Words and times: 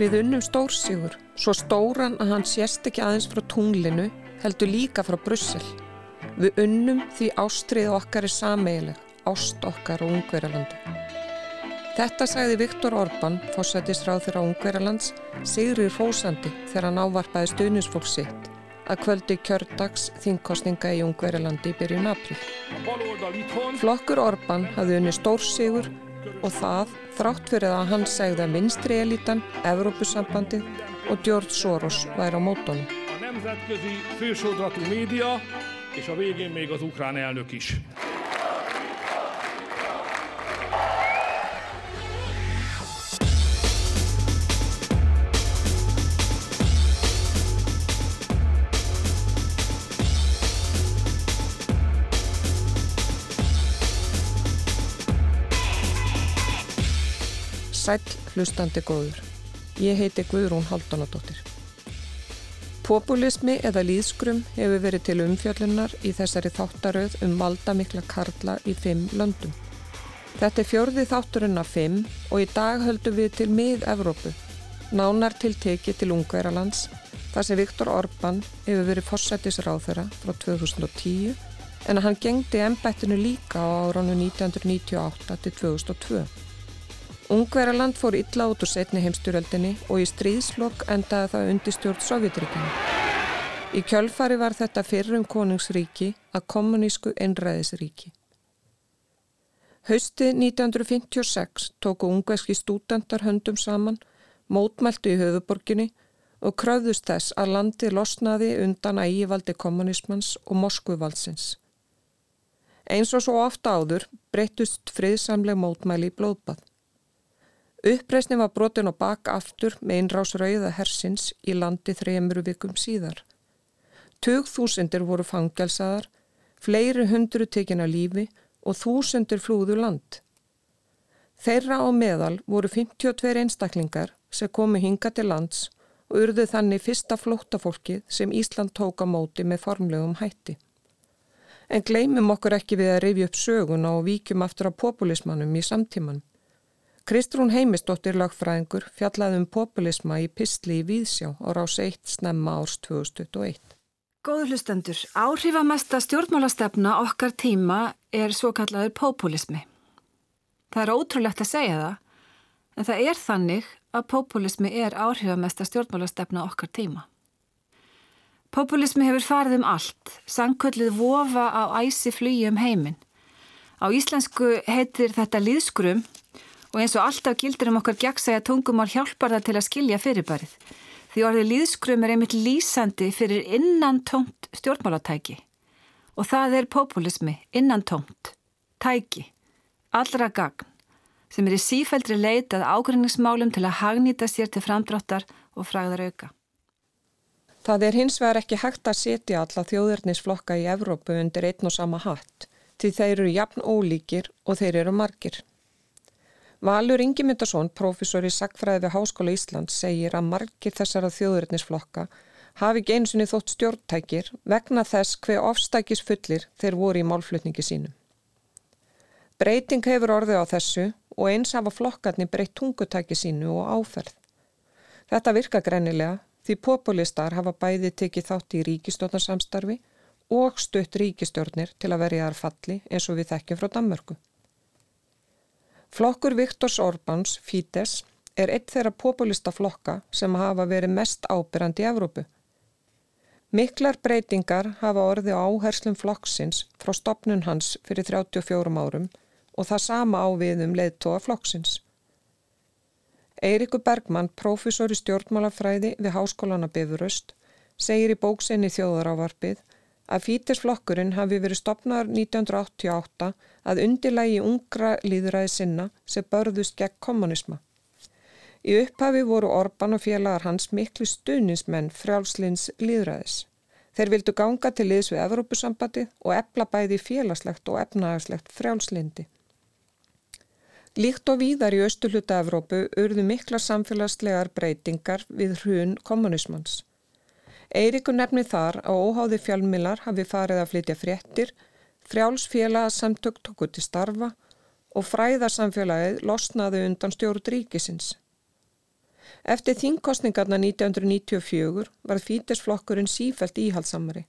Við 0.00 0.14
unnum 0.16 0.40
stórsígur, 0.40 1.12
svo 1.36 1.52
stóran 1.52 2.14
að 2.24 2.30
hann 2.32 2.44
sést 2.48 2.86
ekki 2.88 3.02
aðeins 3.04 3.26
frá 3.28 3.42
tunglinu, 3.52 4.06
heldur 4.40 4.70
líka 4.72 5.04
frá 5.04 5.18
Brussel. 5.20 5.60
Við 6.40 6.62
unnum 6.62 7.02
því 7.18 7.28
ástrið 7.42 7.90
okkar 7.98 8.24
er 8.24 8.32
sameigileg, 8.32 9.02
ást 9.28 9.66
okkar 9.68 10.00
og 10.06 10.14
ungverjalandi. 10.16 10.96
Þetta 11.98 12.30
sagði 12.32 12.56
Viktor 12.62 12.96
Orbán, 12.96 13.36
fósættisráð 13.52 14.24
þeirra 14.24 14.46
ungverjalands, 14.48 15.12
Sigrir 15.44 15.92
Fósandi 15.92 16.48
þegar 16.70 16.88
hann 16.88 17.02
ávarpaði 17.04 17.52
stuðnisfólk 17.52 18.08
sitt 18.08 18.48
að 18.90 19.04
kvöldi 19.04 19.36
kjördags 19.44 20.08
þingkostninga 20.24 20.94
í 20.96 21.02
ungverjalandi 21.04 21.74
í 21.74 21.76
byrjun 21.76 22.08
april. 22.08 22.38
Flokkur 23.82 24.24
Orbán 24.24 24.64
hafði 24.78 24.96
unni 25.02 25.12
stórsigur 25.12 25.92
og 26.42 26.52
það 26.52 26.94
þrátt 27.18 27.52
fyrir 27.52 27.74
að 27.74 27.90
hann 27.92 28.06
segði 28.08 28.44
að 28.44 28.54
vinstri 28.56 29.00
elitan, 29.04 29.42
Evrópusambandi 29.64 30.62
og 31.10 31.22
George 31.26 31.54
Soros 31.54 32.06
væri 32.18 32.38
á 32.38 32.40
mótónum. 32.40 32.86
A 32.86 33.16
nemzetközi 33.20 33.94
fősodratú 34.18 34.80
média 34.88 35.40
és 35.96 36.08
a 36.08 36.14
végén 36.14 36.50
még 36.50 36.70
az 36.70 36.82
ukrán 36.82 37.16
elnök 37.16 37.52
is. 37.52 37.76
Sæl 57.90 58.34
hlustandi 58.36 58.80
góður. 58.86 59.16
Ég 59.82 59.98
heiti 59.98 60.22
Guðrún 60.28 60.62
Haldunadóttir. 60.68 61.38
Populismi 62.86 63.56
eða 63.66 63.82
líðskrum 63.82 64.44
hefur 64.54 64.82
verið 64.84 65.02
til 65.08 65.16
umfjöllunar 65.24 65.94
í 66.06 66.12
þessari 66.14 66.52
þáttaröð 66.54 67.16
um 67.26 67.32
valdamikla 67.40 68.04
karla 68.06 68.54
í 68.62 68.76
fimm 68.78 69.08
löndum. 69.18 69.50
Þetta 70.38 70.62
er 70.62 70.68
fjörði 70.70 71.04
þátturinn 71.10 71.58
af 71.58 71.72
fimm 71.74 71.96
og 72.30 72.44
í 72.44 72.46
dag 72.52 72.84
höldum 72.84 73.16
við 73.16 73.34
til 73.40 73.48
mið-Evrópu. 73.58 74.30
Nánar 74.94 75.34
til 75.42 75.56
teki 75.58 75.94
til 75.98 76.12
Ungveralands 76.14 76.84
þar 77.32 77.48
sem 77.48 77.58
Viktor 77.58 77.90
Orbán 77.90 78.38
hefur 78.68 78.86
verið 78.92 79.08
fórsættisráþöra 79.08 80.06
frá 80.20 80.30
2010 80.46 81.34
en 81.90 82.02
hann 82.04 82.20
gengdi 82.22 82.62
ennbættinu 82.62 83.18
líka 83.18 83.58
á 83.58 83.90
áránu 83.90 84.14
1998 84.14 85.40
til 85.42 85.58
2002. 85.58 86.49
Ungveraland 87.30 87.94
fór 87.94 88.16
illa 88.18 88.48
út 88.50 88.64
úr 88.64 88.66
setni 88.66 89.00
heimstyröldinni 89.04 89.76
og 89.86 90.00
í 90.02 90.06
stríðslokk 90.10 90.88
endaði 90.90 91.28
það 91.30 91.50
undir 91.52 91.74
stjórn 91.76 92.00
Sovjetríkina. 92.02 92.70
Í 93.70 93.82
kjölfari 93.86 94.34
var 94.40 94.56
þetta 94.58 94.82
fyrrum 94.82 95.22
konungsríki 95.30 96.08
að 96.34 96.46
kommunísku 96.50 97.12
einræðisríki. 97.14 98.10
Hausti 99.86 100.32
1956 100.34 101.68
tóku 101.78 102.10
ungverski 102.10 102.56
stúdendar 102.58 103.22
höndum 103.22 103.56
saman, 103.56 104.00
mótmæltu 104.50 105.12
í 105.14 105.20
höfuborginni 105.20 105.86
og 106.42 106.56
kröðust 106.58 107.06
þess 107.06 107.36
að 107.38 107.54
landi 107.54 107.92
losnaði 107.94 108.56
undan 108.64 108.98
ægivaldi 108.98 109.54
kommunismans 109.54 110.32
og 110.46 110.58
Moskvuvaldsins. 110.64 111.46
Eins 112.90 113.14
og 113.14 113.22
svo 113.22 113.38
ofta 113.44 113.76
áður 113.78 114.08
breytust 114.34 114.90
friðsamleg 114.90 115.54
mótmæli 115.54 116.10
í 116.10 116.16
blóðbað. 116.18 116.66
Uppreisnin 117.80 118.38
var 118.38 118.50
brotin 118.52 118.90
á 118.90 118.94
bak 118.94 119.28
aftur 119.32 119.76
með 119.80 120.02
einrás 120.02 120.34
rauða 120.36 120.70
hersins 120.76 121.30
í 121.48 121.54
landi 121.56 121.94
þrejumuru 121.96 122.42
vikum 122.44 122.74
síðar. 122.76 123.22
Tug 124.20 124.48
þúsindir 124.52 125.06
voru 125.08 125.24
fangelsaðar, 125.24 126.10
fleiri 126.60 127.06
hundru 127.08 127.46
tekin 127.46 127.80
að 127.80 127.94
lífi 127.94 128.26
og 128.68 128.76
þúsindir 128.76 129.40
flúðu 129.40 129.78
land. 129.80 130.20
Þeirra 131.40 131.80
á 131.80 131.88
meðal 131.88 132.34
voru 132.44 132.68
52 132.68 133.32
einstaklingar 133.40 134.12
sem 134.30 134.52
komu 134.52 134.76
hinga 134.76 135.08
til 135.16 135.30
lands 135.32 135.70
og 136.10 136.18
urðu 136.20 136.44
þannig 136.50 136.82
fyrsta 136.84 137.16
flóttafólkið 137.16 138.02
sem 138.12 138.34
Ísland 138.36 138.74
tóka 138.76 139.06
móti 139.08 139.46
með 139.46 139.64
formlegum 139.64 140.18
hætti. 140.20 140.58
En 141.70 141.86
gleymum 141.86 142.34
okkur 142.34 142.58
ekki 142.58 142.76
við 142.76 142.92
að 142.92 143.02
rifja 143.06 143.30
upp 143.30 143.38
söguna 143.40 143.94
og 143.96 144.04
víkjum 144.04 144.44
aftur 144.44 144.68
á 144.68 144.72
populismannum 144.84 145.56
í 145.56 145.62
samtíman. 145.64 146.20
Kristrún 147.08 147.50
Heimistóttir 147.50 148.14
lagfræðingur 148.18 148.84
fjallaði 148.94 149.40
um 149.40 149.46
populisma 149.48 150.20
í 150.22 150.28
Pistli 150.28 150.80
í 150.80 150.86
Víðsjá 150.86 151.32
á 151.40 151.48
rás 151.56 151.78
1 151.82 151.98
snemma 152.06 152.58
árs 152.60 152.76
2021. 152.86 153.58
Góður 154.20 154.52
hlustendur, 154.52 154.98
áhrifamesta 155.16 156.00
stjórnmálastefna 156.04 156.98
okkar 157.00 157.32
tíma 157.32 157.94
er 158.12 158.34
svo 158.36 158.52
kallaður 158.52 158.92
populismi. 159.00 159.62
Það 160.70 160.82
er 160.82 160.92
ótrúlegt 160.92 161.40
að 161.40 161.50
segja 161.50 161.78
það, 161.80 161.96
en 162.76 162.88
það 162.90 163.04
er 163.08 163.20
þannig 163.24 163.70
að 163.96 164.08
populismi 164.12 164.74
er 164.84 164.94
áhrifamesta 164.94 165.66
stjórnmálastefna 165.66 166.44
okkar 166.44 166.70
tíma. 166.76 167.06
Populismi 168.54 169.08
hefur 169.08 169.24
farið 169.24 169.60
um 169.60 169.66
allt, 169.72 170.14
sangköllið 170.26 170.94
vofa 170.98 171.48
á 171.48 171.62
æsi 171.80 172.12
flugi 172.12 172.48
um 172.50 172.60
heiminn. 172.60 172.98
Á 173.80 173.88
íslensku 173.88 174.58
heitir 174.68 175.14
þetta 175.16 175.40
líðskrum 175.40 176.04
og 176.70 176.80
eins 176.82 176.94
og 176.96 177.04
alltaf 177.04 177.38
gildir 177.40 177.70
um 177.70 177.80
okkar 177.80 177.98
gegnsæja 177.98 178.42
tungumál 178.46 178.90
hjálpar 178.90 179.34
það 179.34 179.46
til 179.46 179.56
að 179.58 179.66
skilja 179.66 179.98
fyrirbærið. 179.98 180.52
Því 181.10 181.24
orðið 181.26 181.48
líðskrum 181.50 182.04
er 182.06 182.14
einmitt 182.14 182.36
lýsandi 182.36 183.10
fyrir 183.14 183.46
innan 183.58 184.02
tómt 184.06 184.46
stjórnmálatæki. 184.54 185.40
Og 186.14 186.28
það 186.30 186.58
er 186.60 186.68
populismi, 186.70 187.38
innan 187.50 187.82
tómt, 187.82 188.34
tæki, 188.78 189.24
allra 189.90 190.28
gagn, 190.30 190.68
sem 191.30 191.46
er 191.46 191.56
í 191.56 191.62
sífældri 191.62 192.18
leitað 192.18 192.66
ágrinningsmálum 192.66 193.50
til 193.54 193.64
að 193.64 193.78
hagnýta 193.80 194.28
sér 194.30 194.50
til 194.50 194.62
framdráttar 194.62 195.26
og 195.56 195.66
fræðar 195.66 196.04
auka. 196.06 196.30
Það 197.66 197.86
er 197.86 197.98
hins 197.98 198.16
vegar 198.20 198.40
ekki 198.40 198.58
hægt 198.62 198.88
að 198.88 198.98
setja 199.00 199.42
alla 199.42 199.66
þjóðurnisflokka 199.68 200.56
í 200.56 200.66
Evrópu 200.72 201.16
undir 201.18 201.46
einn 201.50 201.68
og 201.68 201.74
sama 201.74 202.00
hatt, 202.02 202.46
því 202.80 202.90
þeir 202.96 203.14
eru 203.16 203.32
jafn 203.34 203.64
ólíkir 203.66 204.30
og 204.46 204.60
þeir 204.62 204.84
eru 204.84 204.94
margir. 204.96 205.42
Valur 206.60 207.00
Ingemyndarsson, 207.00 207.70
profesor 207.72 208.26
í 208.28 208.30
Sackfræði 208.34 208.82
við 208.84 208.92
Háskóla 208.92 209.32
Íslands, 209.32 209.78
segir 209.80 210.12
að 210.12 210.26
margir 210.28 210.74
þessara 210.76 211.08
þjóðurnisflokka 211.08 212.04
hafi 212.60 212.82
ekki 212.82 212.96
eins 212.98 213.14
og 213.14 213.20
niður 213.20 213.30
þótt 213.30 213.54
stjórntækir 213.54 214.28
vegna 214.52 214.84
þess 214.84 215.16
hver 215.24 215.40
ofstækis 215.40 216.04
fullir 216.04 216.44
þeir 216.60 216.76
voru 216.76 217.00
í 217.00 217.06
málflutningi 217.08 217.64
sínum. 217.64 217.94
Breyting 219.40 219.88
hefur 219.88 220.12
orðið 220.18 220.42
á 220.44 220.52
þessu 220.52 220.86
og 221.16 221.30
eins 221.32 221.56
hafa 221.56 221.72
flokkarnir 221.72 222.28
breytt 222.28 222.52
tungutæki 222.60 223.16
sínu 223.16 223.54
og 223.56 223.70
áferð. 223.78 224.12
Þetta 225.08 225.36
virka 225.40 225.64
greinilega 225.64 226.18
því 226.44 226.60
populistar 226.60 227.38
hafa 227.40 227.56
bæði 227.56 227.94
tekið 228.02 228.32
þátt 228.34 228.58
í 228.58 228.66
ríkistjórnarsamstarfi 228.68 229.80
og 230.36 230.60
stutt 230.60 231.00
ríkistjórnir 231.00 231.72
til 231.80 231.94
að 231.94 232.04
verja 232.04 232.28
þar 232.28 232.42
falli 232.44 232.82
eins 232.90 233.08
og 233.08 233.16
við 233.16 233.32
þekkjum 233.32 233.62
frá 233.62 233.72
Danmörku. 233.78 234.20
Flokkur 235.90 236.36
Viktors 236.38 236.78
Orbáns, 236.78 237.38
Fídes, 237.42 238.04
er 238.38 238.50
eitt 238.54 238.70
þeirra 238.70 238.92
populista 238.94 239.50
flokka 239.50 239.96
sem 240.14 240.36
hafa 240.38 240.66
verið 240.70 240.94
mest 240.94 241.26
ábyrrandi 241.26 241.82
í 241.82 241.88
Evrópu. 241.90 242.24
Miklar 243.50 243.98
breytingar 243.98 244.68
hafa 244.78 245.06
orðið 245.12 245.34
á 245.34 245.42
áherslum 245.42 245.96
flokksins 245.98 246.62
frá 246.78 246.94
stopnun 246.94 247.42
hans 247.48 247.72
fyrir 247.88 248.06
34 248.06 248.70
árum 248.84 249.08
og 249.58 249.66
það 249.66 249.84
sama 249.86 250.22
ávið 250.30 250.62
um 250.68 250.76
leiðtóa 250.78 251.18
flokksins. 251.24 251.80
Eirikur 253.42 253.82
Bergmann, 253.82 254.30
profesor 254.36 254.92
í 254.94 254.98
stjórnmálafræði 255.00 255.96
við 255.98 256.14
Háskólana 256.14 256.68
Bifuröst, 256.70 257.34
segir 257.76 258.14
í 258.14 258.20
bóksinni 258.20 258.70
þjóðarávarpið 258.70 259.64
að 260.06 260.26
Fítisflokkurinn 260.26 261.16
hafi 261.18 261.40
verið 261.42 261.64
stopnaður 261.64 262.12
1988 262.14 263.32
að 263.64 263.82
undirlægi 263.84 264.38
ungra 264.44 264.94
líðræði 265.04 265.50
sinna 265.54 265.90
sem 266.06 266.26
börðust 266.30 266.76
gegn 266.80 266.96
kommunisma. 267.00 267.60
Í 268.60 268.76
upphafi 268.82 269.22
voru 269.24 269.48
Orban 269.48 269.96
og 269.96 270.02
félagar 270.04 270.44
hans 270.44 270.68
miklu 270.76 271.06
stuðnismenn 271.08 271.88
frjálslins 271.96 272.68
líðræðis. 272.80 273.46
Þeir 273.96 274.12
vildu 274.14 274.32
ganga 274.36 274.70
til 274.70 274.86
liðs 274.90 275.10
við 275.12 275.22
Evrópusambandi 275.24 276.06
og 276.24 276.34
epla 276.36 276.66
bæði 276.68 276.98
félagslegt 277.00 277.68
og 277.72 277.80
efnagslegt 277.80 278.52
frjálslindi. 278.54 279.26
Líkt 280.98 281.30
og 281.30 281.40
víðar 281.40 281.74
í 281.74 281.80
austurluta 281.84 282.40
Evrópu 282.42 282.84
urðu 283.00 283.24
mikla 283.26 283.60
samfélagslegar 283.62 284.50
breytingar 284.54 285.24
við 285.28 285.56
hrun 285.62 285.96
kommunismans. 286.04 286.80
Eirikur 287.70 288.16
nefni 288.18 288.42
þar 288.42 288.80
að 288.82 289.02
óháði 289.06 289.38
fjálmilar 289.38 290.02
hafi 290.04 290.24
farið 290.26 290.62
að 290.62 290.70
flytja 290.72 290.96
fréttir, 290.98 291.52
frjálsfélagsamtök 292.10 293.38
tóku 293.46 293.68
til 293.70 293.84
starfa 293.84 294.32
og 294.98 295.06
fræðarsamfélagið 295.06 296.24
losnaði 296.26 296.82
undan 296.88 297.14
stjórn 297.14 297.44
ríkisins. 297.54 298.16
Eftir 299.44 299.78
þingkostningarna 299.78 300.58
1994 300.58 301.86
var 302.02 302.18
fítesflokkurinn 302.18 303.08
sífælt 303.08 303.58
íhaldsamari. 303.62 304.26